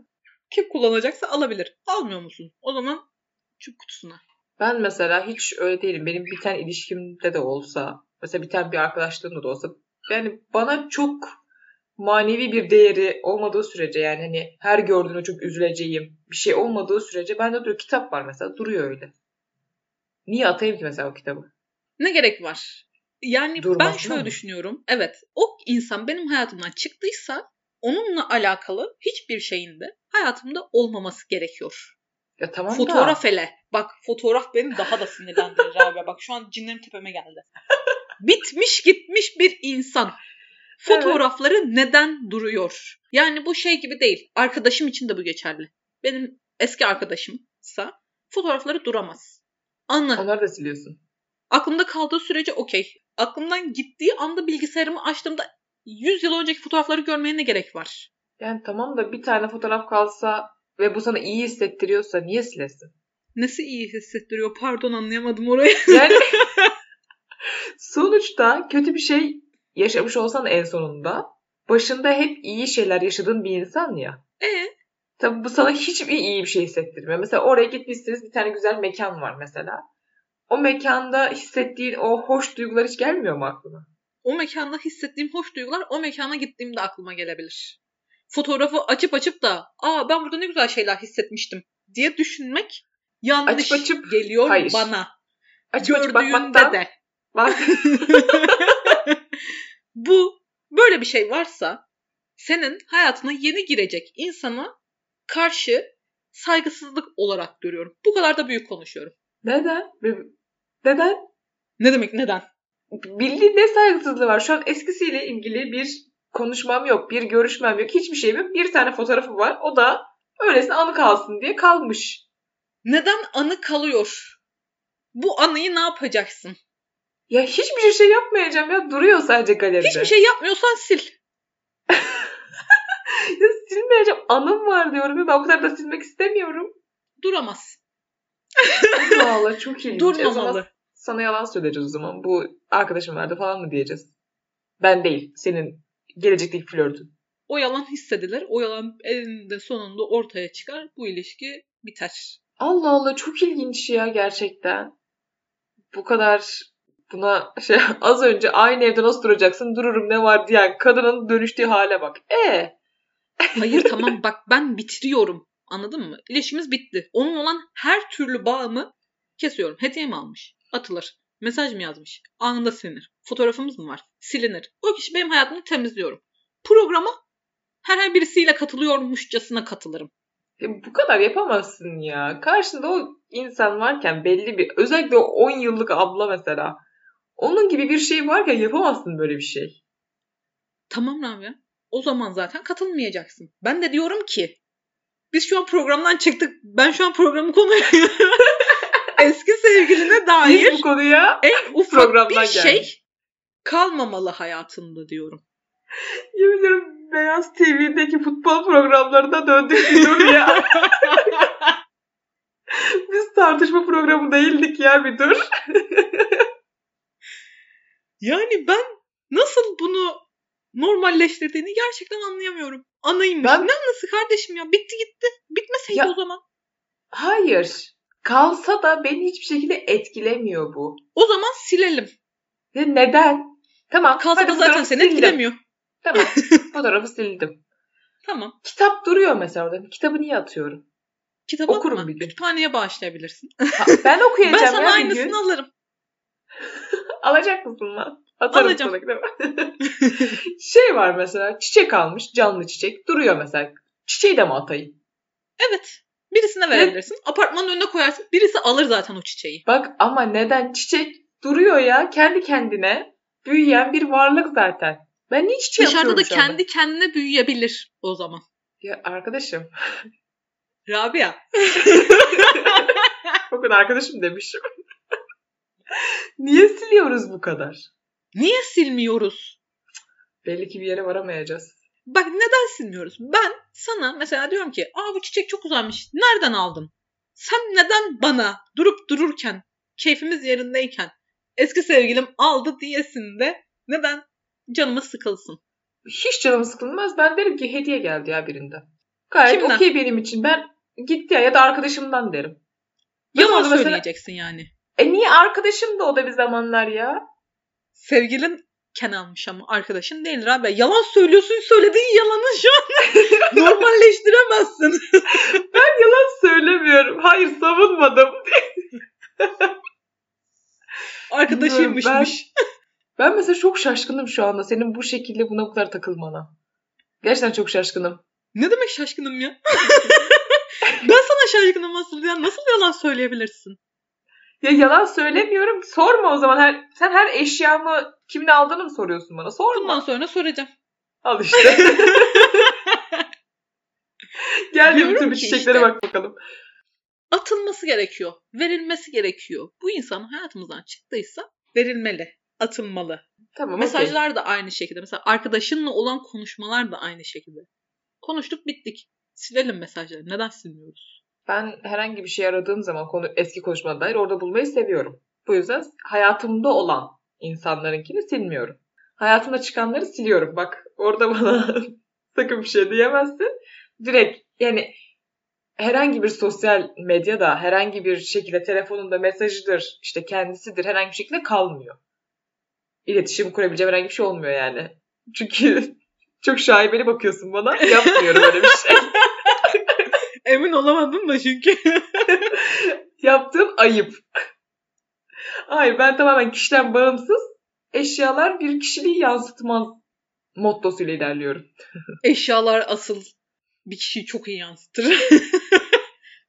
Kim 0.50 0.68
kullanacaksa 0.68 1.28
alabilir. 1.28 1.76
Almıyor 1.86 2.20
musun? 2.20 2.52
O 2.60 2.72
zaman 2.72 3.00
çöp 3.58 3.78
kutusuna. 3.78 4.14
Ben 4.60 4.80
mesela 4.80 5.26
hiç 5.26 5.54
öyle 5.58 5.82
değilim. 5.82 6.06
Benim 6.06 6.24
biten 6.24 6.58
ilişkimde 6.58 7.34
de 7.34 7.38
olsa, 7.38 8.00
mesela 8.22 8.42
biten 8.42 8.72
bir 8.72 8.78
arkadaşlığımda 8.78 9.42
da 9.42 9.48
olsa, 9.48 9.68
yani 10.10 10.40
bana 10.54 10.88
çok 10.88 11.41
manevi 12.02 12.52
bir 12.52 12.70
değeri 12.70 13.20
olmadığı 13.22 13.64
sürece 13.64 14.00
yani 14.00 14.22
hani 14.22 14.56
her 14.60 14.78
gördüğüne 14.78 15.22
çok 15.22 15.42
üzüleceğim 15.42 16.18
bir 16.30 16.36
şey 16.36 16.54
olmadığı 16.54 17.00
sürece 17.00 17.38
bende 17.38 17.60
duruyor. 17.60 17.78
Kitap 17.78 18.12
var 18.12 18.22
mesela 18.22 18.56
duruyor 18.56 18.90
öyle. 18.90 19.12
Niye 20.26 20.46
atayım 20.46 20.78
ki 20.78 20.84
mesela 20.84 21.10
o 21.10 21.14
kitabı? 21.14 21.52
Ne 21.98 22.12
gerek 22.12 22.42
var? 22.42 22.86
Yani 23.22 23.54
ben 23.54 23.62
Durmasına 23.62 23.98
şöyle 23.98 24.20
mı? 24.20 24.26
düşünüyorum. 24.26 24.84
Evet 24.88 25.16
o 25.34 25.56
insan 25.66 26.08
benim 26.08 26.26
hayatımdan 26.26 26.70
çıktıysa 26.70 27.50
onunla 27.80 28.28
alakalı 28.28 28.96
hiçbir 29.00 29.40
şeyin 29.40 29.80
de 29.80 29.96
hayatımda 30.08 30.68
olmaması 30.72 31.28
gerekiyor. 31.28 31.94
Ya 32.40 32.50
tamam 32.50 32.72
da 32.72 32.76
Fotoğraf 32.76 33.24
hele. 33.24 33.50
Bak 33.72 33.90
fotoğraf 34.06 34.54
beni 34.54 34.76
daha 34.76 35.00
da 35.00 35.06
sinirlendirir 35.06 35.76
abi. 35.76 36.06
Bak 36.06 36.16
şu 36.20 36.32
an 36.34 36.48
cinlerim 36.50 36.80
tepeme 36.80 37.10
geldi. 37.10 37.44
Bitmiş 38.20 38.82
gitmiş 38.82 39.38
bir 39.38 39.58
insan. 39.62 40.12
Fotoğrafları 40.84 41.74
neden 41.74 42.30
duruyor? 42.30 42.98
Yani 43.12 43.46
bu 43.46 43.54
şey 43.54 43.80
gibi 43.80 44.00
değil. 44.00 44.30
Arkadaşım 44.34 44.88
için 44.88 45.08
de 45.08 45.16
bu 45.16 45.22
geçerli. 45.22 45.72
Benim 46.02 46.40
eski 46.60 46.86
arkadaşımsa 46.86 47.92
fotoğrafları 48.30 48.84
duramaz. 48.84 49.42
Anı. 49.88 50.20
onları 50.20 50.40
da 50.40 50.48
siliyorsun. 50.48 51.00
Aklımda 51.50 51.86
kaldığı 51.86 52.20
sürece 52.20 52.52
okey. 52.52 52.92
Aklımdan 53.16 53.72
gittiği 53.72 54.14
anda 54.18 54.46
bilgisayarımı 54.46 55.04
açtığımda 55.04 55.46
100 55.84 56.22
yıl 56.22 56.40
önceki 56.40 56.60
fotoğrafları 56.60 57.00
görmeye 57.00 57.36
ne 57.36 57.42
gerek 57.42 57.76
var? 57.76 58.12
Yani 58.40 58.60
tamam 58.66 58.96
da 58.96 59.12
bir 59.12 59.22
tane 59.22 59.48
fotoğraf 59.48 59.88
kalsa 59.88 60.46
ve 60.78 60.94
bu 60.94 61.00
sana 61.00 61.18
iyi 61.18 61.44
hissettiriyorsa 61.44 62.20
niye 62.20 62.42
silesin? 62.42 62.90
Nasıl 63.36 63.62
iyi 63.62 63.92
hissettiriyor? 63.92 64.54
Pardon 64.60 64.92
anlayamadım 64.92 65.48
orayı. 65.48 65.76
Yani 65.88 66.14
sonuçta 67.78 68.68
kötü 68.68 68.94
bir 68.94 69.00
şey 69.00 69.42
yaşamış 69.74 70.16
olsan 70.16 70.46
en 70.46 70.64
sonunda 70.64 71.26
başında 71.68 72.12
hep 72.12 72.38
iyi 72.44 72.68
şeyler 72.68 73.00
yaşadığın 73.02 73.44
bir 73.44 73.50
insan 73.50 73.96
ya. 73.96 74.24
E 74.42 74.46
Tabii 75.18 75.44
bu 75.44 75.48
sana 75.48 75.70
hiçbir 75.70 76.12
iyi 76.18 76.42
bir 76.42 76.48
şey 76.48 76.62
hissettirmiyor. 76.62 77.18
Mesela 77.18 77.42
oraya 77.44 77.64
gitmişsiniz 77.68 78.22
bir 78.24 78.32
tane 78.32 78.48
güzel 78.50 78.78
mekan 78.78 79.20
var 79.20 79.35
mesela. 79.38 79.78
O 80.48 80.58
mekanda 80.58 81.28
hissettiğin 81.30 81.94
o 81.94 82.22
hoş 82.22 82.56
duygular 82.56 82.87
hiç 82.88 82.98
gelmiyor 82.98 83.37
mu 83.37 83.44
aklına? 83.44 83.78
o 84.24 84.35
mekanda 84.35 84.76
hissettiğim 84.78 85.30
hoş 85.35 85.56
duygular 85.56 85.82
o 85.90 86.00
mekana 86.00 86.37
gittiğimde 86.37 86.80
aklıma 86.80 87.14
gelebilir. 87.14 87.80
Fotoğrafı 88.28 88.80
açıp 88.82 89.14
açıp 89.14 89.42
da 89.42 89.64
aa 89.82 90.08
ben 90.08 90.20
burada 90.22 90.37
ne 90.38 90.46
güzel 90.46 90.68
şeyler 90.68 90.96
hissetmiştim 90.96 91.62
diye 91.94 92.16
düşünmek 92.16 92.87
yanlış 93.22 93.72
Açıp 93.72 93.72
açıp- 93.72 94.11
geliyor 94.11 94.48
Hayır. 94.48 94.72
bana. 94.74 95.08
Açıp 95.72 95.96
açıp 95.96 96.12
Gördüğünde 96.14 96.14
bakmaktan 96.14 96.72
de. 96.72 96.88
bak. 97.35 97.58
Bu 99.94 100.42
böyle 100.70 101.00
bir 101.00 101.07
şey 101.07 101.31
varsa 101.31 101.88
senin 102.37 102.78
hayatına 102.87 103.33
yeni 103.33 103.64
girecek 103.64 104.12
insana 104.16 104.78
karşı 105.26 105.87
saygısızlık 106.31 107.09
olarak 107.16 107.61
görüyorum. 107.61 107.96
Bu 108.07 108.14
kadar 108.14 108.37
da 108.37 108.48
büyük 108.48 108.68
konuşuyorum. 108.68 109.12
Neden? 109.44 109.90
Neden? 110.85 111.16
Ne 111.78 111.92
demek 111.92 112.14
neden? 112.14 112.42
Bildiğin 112.92 113.57
ne 113.57 113.68
saygısızlığı 113.68 114.26
var? 114.26 114.40
Şu 114.40 114.52
an 114.52 114.62
eskisiyle 114.66 115.26
ilgili 115.26 115.72
bir 115.72 116.12
konuşmam 116.33 116.87
yok, 116.87 117.11
bir 117.11 117.22
görüşmem 117.22 117.78
yok, 117.78 117.90
hiçbir 117.90 118.16
şeyim 118.16 118.37
yok. 118.37 118.55
Bir 118.55 118.72
tane 118.72 118.92
fotoğrafı 118.92 119.35
var. 119.35 119.59
O 119.62 119.76
da 119.76 120.02
öylesine 120.40 120.74
anı 120.74 120.94
kalsın 120.94 121.40
diye 121.40 121.57
kalmış. 121.57 122.26
Neden 122.85 123.18
anı 123.35 123.61
kalıyor? 123.61 124.38
Bu 125.14 125.40
anıyı 125.40 125.74
ne 125.74 125.81
yapacaksın? 125.81 126.57
Ya 127.30 127.42
hiçbir 127.42 127.92
şey 127.92 128.08
yapmayacağım 128.08 128.70
ya. 128.70 128.90
Duruyor 128.90 129.20
sadece 129.20 129.54
galeride. 129.54 129.88
Hiçbir 129.88 130.04
şey 130.04 130.22
yapmıyorsan 130.22 130.74
sil. 130.87 131.02
Ya 133.40 133.48
silmeyeceğim. 133.68 134.20
Anım 134.28 134.66
var 134.66 134.92
diyorum 134.92 135.18
ya. 135.18 135.26
Ben 135.26 135.38
o 135.38 135.42
kadar 135.42 135.62
da 135.62 135.76
silmek 135.76 136.02
istemiyorum. 136.02 136.72
Duramaz. 137.24 137.76
Allah 139.20 139.32
Allah 139.35 139.58
çok 139.58 139.85
ilginç. 139.85 140.00
Durmamalı. 140.00 140.68
sana 140.94 141.22
yalan 141.22 141.44
söyleyeceğiz 141.44 141.87
o 141.87 141.90
zaman. 141.90 142.24
Bu 142.24 142.44
arkadaşım 142.70 143.16
vardı 143.16 143.37
falan 143.38 143.61
mı 143.61 143.70
diyeceğiz. 143.70 144.12
Ben 144.82 145.04
değil. 145.04 145.32
Senin 145.37 145.85
gelecekteki 146.18 146.66
flörtün. 146.66 147.14
O 147.48 147.58
yalan 147.58 147.90
hissedilir. 147.90 148.44
O 148.48 148.61
yalan 148.61 148.96
elinde 149.04 149.61
sonunda 149.61 150.02
ortaya 150.08 150.52
çıkar. 150.52 150.88
Bu 150.96 151.08
ilişki 151.08 151.62
biter. 151.85 152.38
Allah 152.58 152.90
Allah 152.90 153.16
çok 153.16 153.42
ilginç 153.42 153.90
ya 153.90 154.08
gerçekten. 154.08 154.92
bu 155.94 156.04
kadar 156.04 156.61
buna 157.12 157.55
şey 157.66 157.79
az 158.01 158.22
önce 158.22 158.51
aynı 158.51 158.85
evde 158.85 159.03
nasıl 159.03 159.22
duracaksın 159.22 159.77
dururum 159.77 160.11
ne 160.11 160.22
var 160.22 160.48
diyen 160.48 160.79
kadının 160.79 161.29
dönüştüğü 161.29 161.64
hale 161.64 162.01
bak. 162.01 162.16
E 162.46 162.72
Hayır 163.59 163.85
tamam 163.90 164.22
bak 164.22 164.38
ben 164.51 164.77
bitiriyorum. 164.77 165.48
Anladın 165.68 166.09
mı? 166.09 166.16
İlişkimiz 166.31 166.70
bitti. 166.70 167.11
Onun 167.12 167.37
olan 167.37 167.61
her 167.75 168.11
türlü 168.11 168.44
bağımı 168.44 168.92
kesiyorum. 169.38 169.77
Hediye 169.81 170.07
mi 170.07 170.16
almış? 170.16 170.55
Atılır. 170.72 171.18
Mesaj 171.40 171.75
mı 171.75 171.83
yazmış? 171.83 172.22
Anında 172.38 172.72
silinir. 172.72 173.12
Fotoğrafımız 173.22 173.79
mı 173.79 173.87
var? 173.87 174.01
Silinir. 174.20 174.72
O 174.83 174.94
kişi 174.94 175.14
benim 175.14 175.31
hayatımı 175.31 175.64
temizliyorum. 175.64 176.20
Programa 176.64 177.11
herhangi 177.83 178.14
birisiyle 178.14 178.55
katılıyormuşçasına 178.55 179.64
katılırım. 179.64 180.11
E, 180.62 180.66
bu 180.87 180.92
kadar 180.92 181.20
yapamazsın 181.20 181.98
ya. 181.98 182.40
Karşında 182.40 182.90
o 182.90 183.09
insan 183.31 183.81
varken 183.81 184.25
belli 184.25 184.59
bir 184.59 184.72
özellikle 184.77 185.16
o 185.16 185.22
10 185.22 185.51
yıllık 185.51 185.90
abla 185.90 186.27
mesela. 186.27 186.77
Onun 187.36 187.68
gibi 187.68 187.88
bir 187.88 187.98
şey 187.98 188.28
varken 188.28 188.58
yapamazsın 188.58 189.18
böyle 189.18 189.36
bir 189.36 189.40
şey. 189.42 189.82
Tamam 190.88 191.22
Rabia. 191.22 191.54
O 191.90 192.02
zaman 192.02 192.32
zaten 192.32 192.62
katılmayacaksın. 192.62 193.50
Ben 193.64 193.82
de 193.82 193.92
diyorum 193.92 194.26
ki 194.26 194.58
biz 195.32 195.48
şu 195.48 195.58
an 195.58 195.66
programdan 195.66 196.16
çıktık. 196.16 196.52
Ben 196.62 196.92
şu 196.92 197.06
an 197.06 197.12
programı 197.12 197.52
konuyu 197.52 197.80
eski 199.18 199.52
sevgiline 199.52 200.26
dair 200.26 200.72
Biz 200.72 200.78
bu 200.78 200.82
konuya 200.82 201.40
en 201.42 201.74
ufak 201.74 201.90
programdan 201.90 202.42
bir 202.42 202.48
şey 202.48 202.72
geldik. 202.72 203.04
kalmamalı 203.64 204.30
hayatında 204.30 205.08
diyorum. 205.08 205.42
yemin 206.34 206.58
ediyorum 206.58 207.02
Beyaz 207.12 207.52
TV'deki 207.52 208.18
futbol 208.18 208.64
programlarına 208.64 209.46
döndük 209.46 209.90
bir 209.92 210.34
ya. 210.34 210.64
Biz 213.12 213.34
tartışma 213.34 213.86
programı 213.86 214.32
değildik 214.32 214.80
ya 214.80 215.04
bir 215.04 215.18
dur. 215.18 215.48
Yani 218.22 218.66
ben 218.68 218.85
nasıl 219.30 219.78
bunu 219.80 220.16
normalleştirdiğini 220.74 221.74
gerçekten 221.74 222.20
anlayamıyorum. 222.20 222.85
Anaymış. 223.02 223.44
Ben- 223.44 223.66
Ne 223.66 223.72
anası 223.72 224.11
kardeşim 224.11 224.56
ya? 224.56 224.64
Bitti 224.64 224.96
gitti. 224.98 225.26
Bitmeseydi 225.50 225.98
Ya- 225.98 226.11
o 226.11 226.14
zaman. 226.14 226.40
Hayır. 227.11 227.92
Kalsa 228.22 228.82
da 228.82 229.04
beni 229.04 229.24
hiçbir 229.26 229.46
şekilde 229.54 229.74
etkilemiyor 229.74 230.74
bu. 230.74 230.96
O 231.14 231.26
zaman 231.26 231.52
silelim. 231.64 232.11
Ve 232.76 232.94
neden? 232.94 233.42
Tamam. 233.90 234.18
Kalsa 234.18 234.48
da 234.48 234.54
zaten 234.54 234.85
seni 234.85 235.00
sildim. 235.00 235.16
etkilemiyor. 235.16 235.52
Tamam. 236.04 236.24
Fotoğrafı 236.72 237.08
sildim. 237.08 237.64
Tamam. 238.26 238.61
Kitap 238.64 239.06
duruyor 239.06 239.37
mesela 239.37 239.66
orada. 239.66 239.88
Kitabı 239.90 240.20
niye 240.20 240.37
atıyorum? 240.37 240.87
Kitabı 241.46 241.72
Okurum 241.72 242.08
bir 242.08 242.12
gün. 242.12 242.20
Kütüphaneye 242.20 242.72
bağışlayabilirsin. 242.72 243.48
Ha, 243.58 243.85
ben 244.04 244.20
okuyacağım 244.30 244.62
ben 244.62 244.70
sana 244.70 244.82
ya 244.82 244.90
aynısını 244.92 245.24
gün. 245.24 245.32
alırım. 245.32 245.66
Alacak 247.22 247.66
mısın 247.66 247.96
lan? 247.96 248.24
Atarım 248.40 248.66
Alacağım. 248.66 248.90
sana 248.90 249.00
değil 249.48 249.61
mi? 249.68 249.76
şey 250.61 250.94
var 250.96 251.14
mesela 251.14 251.58
çiçek 251.58 251.94
almış 251.94 252.32
canlı 252.32 252.66
çiçek 252.66 253.08
duruyor 253.08 253.37
mesela. 253.37 253.72
Çiçeği 254.06 254.37
de 254.37 254.44
mi 254.44 254.54
atayım? 254.54 254.94
Evet. 255.68 255.90
Birisine 256.35 256.70
verebilirsin. 256.70 257.16
Apartmanın 257.26 257.68
önüne 257.68 257.87
koyarsın. 257.87 258.26
Birisi 258.32 258.58
alır 258.58 258.85
zaten 258.85 259.14
o 259.14 259.22
çiçeği. 259.22 259.64
Bak 259.66 259.90
ama 259.98 260.22
neden 260.22 260.72
çiçek 260.72 261.16
duruyor 261.44 261.78
ya 261.78 262.11
kendi 262.11 262.40
kendine 262.40 263.14
büyüyen 263.46 263.92
bir 263.92 264.02
varlık 264.02 264.46
zaten. 264.54 264.98
Ben 265.30 265.48
niye 265.48 265.58
çiçeği 265.58 265.88
Dışarıda 265.88 266.16
da 266.16 266.22
kendi 266.22 266.66
kendine 266.66 267.14
büyüyebilir 267.14 267.92
o 268.02 268.14
zaman. 268.14 268.40
Ya 268.82 269.00
arkadaşım. 269.04 269.68
Rabia. 270.88 271.35
Bakın 273.52 273.70
arkadaşım 273.70 274.22
demişim. 274.22 274.61
Niye 276.38 276.68
siliyoruz 276.68 277.33
bu 277.33 277.40
kadar? 277.40 277.76
Niye 278.35 278.62
silmiyoruz? 278.62 279.62
Belli 280.46 280.68
ki 280.68 280.81
bir 280.81 280.87
yere 280.87 281.05
varamayacağız. 281.05 281.74
Bak 282.07 282.26
neden 282.26 282.76
silmiyoruz? 282.76 283.16
Ben 283.20 283.52
sana 283.72 284.12
mesela 284.12 284.50
diyorum 284.50 284.70
ki 284.70 284.85
aa 284.94 285.14
bu 285.14 285.20
çiçek 285.20 285.48
çok 285.48 285.62
güzelmiş. 285.62 286.09
Nereden 286.14 286.52
aldın? 286.52 286.92
Sen 287.35 287.61
neden 287.61 288.22
bana 288.22 288.57
durup 288.76 289.09
dururken 289.11 289.62
keyfimiz 289.96 290.44
yerindeyken 290.44 291.11
eski 291.57 291.83
sevgilim 291.83 292.28
aldı 292.38 292.76
diyesin 292.81 293.38
de 293.38 293.64
neden 293.88 294.22
canımı 294.76 295.02
sıkılsın? 295.02 295.59
Hiç 296.09 296.42
canım 296.42 296.64
sıkılmaz. 296.64 297.18
Ben 297.18 297.37
derim 297.37 297.57
ki 297.57 297.72
hediye 297.72 297.98
geldi 297.98 298.31
ya 298.31 298.46
birinden. 298.46 298.83
Gayet 299.31 299.62
okey 299.62 299.94
benim 299.94 300.18
için. 300.18 300.42
Ben 300.42 300.66
gitti 301.07 301.35
ya 301.35 301.40
ya 301.40 301.55
da 301.55 301.61
arkadaşımdan 301.61 302.33
derim. 302.33 302.59
Yalan 303.35 303.76
söyleyeceksin 303.76 304.33
yani. 304.33 304.66
E 304.98 305.12
niye 305.12 305.31
arkadaşım 305.31 305.98
da 305.98 306.05
o 306.05 306.16
da 306.16 306.26
bir 306.26 306.33
zamanlar 306.33 306.87
ya? 306.87 307.26
Sevgilin 307.92 308.64
ken 308.94 309.12
almış 309.12 309.48
ama 309.48 309.64
arkadaşın 309.68 310.24
değildir 310.24 310.46
abi. 310.46 310.74
Yalan 310.76 311.02
söylüyorsun 311.14 311.61
söylediğin 311.68 312.16
yalanı 312.16 312.59
şu 312.62 312.68
an 312.68 312.85
normalleştiremezsin. 313.64 315.00
Yalan 316.00 316.40
söylemiyorum. 316.40 317.18
Hayır 317.22 317.61
savunmadım. 317.61 318.28
Arkadaşıymışmış. 321.31 322.52
Ben 323.18 323.37
mesela 323.37 323.55
çok 323.55 323.78
şaşkınım 323.78 324.28
şu 324.28 324.44
anda 324.44 324.64
senin 324.64 324.94
bu 324.94 325.02
şekilde 325.02 325.48
buna 325.48 325.66
bu 325.66 325.74
kadar 325.74 325.90
takılmana. 325.90 326.50
Gerçekten 327.22 327.52
çok 327.52 327.70
şaşkınım. 327.70 328.20
Ne 328.55 328.70
demek 328.70 328.88
şaşkınım 328.88 329.40
ya? 329.40 329.61
ben 331.02 331.20
sana 331.28 331.46
şaşkınım 331.52 331.96
asıl 331.96 332.22
ya. 332.22 332.42
Nasıl 332.42 332.62
yalan 332.72 332.92
söyleyebilirsin? 332.92 333.78
Ya 334.62 334.70
yalan 334.70 335.05
söylemiyorum. 335.05 335.83
Sorma 335.85 336.35
o 336.35 336.37
zaman. 336.37 336.57
Her, 336.57 336.88
sen 336.94 337.12
her 337.12 337.35
eşyamı 337.35 338.14
kimin 338.29 338.46
aldığını 338.46 338.85
mı 338.85 338.90
soruyorsun 338.90 339.37
bana? 339.37 339.51
Sorma. 339.51 339.81
Bundan 339.81 340.01
sonra 340.01 340.27
soracağım. 340.27 340.68
Al 341.22 341.40
işte. 341.40 341.77
Gel 344.75 344.98
de 344.98 345.09
bütün 345.09 345.33
çiçeklere 345.33 345.79
işte. 345.79 345.83
bak 345.83 346.03
bakalım. 346.03 346.35
Atılması 347.31 347.87
gerekiyor. 347.87 348.33
Verilmesi 348.55 349.11
gerekiyor. 349.11 349.68
Bu 349.83 349.90
insan 349.90 350.22
hayatımızdan 350.22 350.83
çıktıysa 350.83 351.51
verilmeli. 351.77 352.35
Atılmalı. 352.59 353.20
Tamam. 353.57 353.81
Mesajlar 353.81 354.35
da 354.35 354.44
aynı 354.44 354.70
şekilde. 354.70 355.01
Mesela 355.01 355.22
arkadaşınla 355.25 355.90
olan 355.90 356.22
konuşmalar 356.22 356.92
da 356.92 357.01
aynı 357.01 357.25
şekilde. 357.25 357.61
Konuştuk 358.20 358.66
bittik. 358.66 359.09
Silelim 359.35 359.79
mesajları. 359.79 360.27
Neden 360.27 360.48
silmiyoruz? 360.48 361.21
Ben 361.48 361.78
herhangi 361.83 362.24
bir 362.24 362.28
şey 362.28 362.46
aradığım 362.46 362.83
zaman 362.83 363.07
konu 363.09 363.28
eski 363.37 363.62
konuşmana 363.62 364.00
dair 364.00 364.14
orada 364.14 364.40
bulmayı 364.40 364.66
seviyorum. 364.66 365.20
Bu 365.46 365.55
yüzden 365.55 365.85
hayatımda 366.05 366.68
olan 366.68 367.09
insanlarınkini 367.40 368.22
silmiyorum. 368.22 368.78
Hayatımda 369.14 369.61
çıkanları 369.61 370.07
siliyorum. 370.07 370.57
Bak 370.57 370.85
orada 370.96 371.31
bana 371.35 371.74
sakın 372.37 372.62
bir 372.62 372.68
şey 372.68 372.90
diyemezsin. 372.90 373.61
Direkt 374.05 374.38
yani 374.61 374.94
herhangi 375.74 376.22
bir 376.22 376.28
sosyal 376.28 376.90
medyada 376.98 377.61
herhangi 377.61 378.05
bir 378.05 378.16
şekilde 378.16 378.62
telefonunda 378.62 379.18
mesajıdır, 379.18 379.98
işte 380.02 380.24
kendisidir 380.24 380.85
herhangi 380.85 381.11
bir 381.11 381.16
şekilde 381.16 381.42
kalmıyor. 381.42 381.96
İletişim 383.07 383.50
kurabileceğim 383.50 383.88
herhangi 383.88 384.09
bir 384.09 384.14
şey 384.14 384.26
olmuyor 384.26 384.52
yani. 384.52 384.90
Çünkü 385.35 385.94
çok 386.42 386.59
şaibeli 386.59 387.07
bakıyorsun 387.07 387.52
bana. 387.52 387.76
Yapmıyorum 387.76 388.42
öyle 388.42 388.62
bir 388.62 388.68
şey. 388.68 388.96
Emin 390.72 390.82
olamadım 390.82 391.28
da 391.28 391.38
çünkü. 391.38 391.74
Yaptığım 393.22 393.74
ayıp. 393.76 394.14
Hayır 395.66 395.98
ben 395.98 396.16
tamamen 396.16 396.52
kişiden 396.52 396.94
bağımsız 396.94 397.40
eşyalar 397.92 398.61
bir 398.61 398.80
kişiliği 398.80 399.18
yansıtmaz 399.18 399.87
mottosuyla 400.56 401.14
ilerliyorum. 401.14 401.66
Eşyalar 402.24 402.85
asıl 402.88 403.22
bir 403.87 403.96
kişiyi 403.96 404.24
çok 404.24 404.48
iyi 404.48 404.58
yansıtır. 404.58 405.04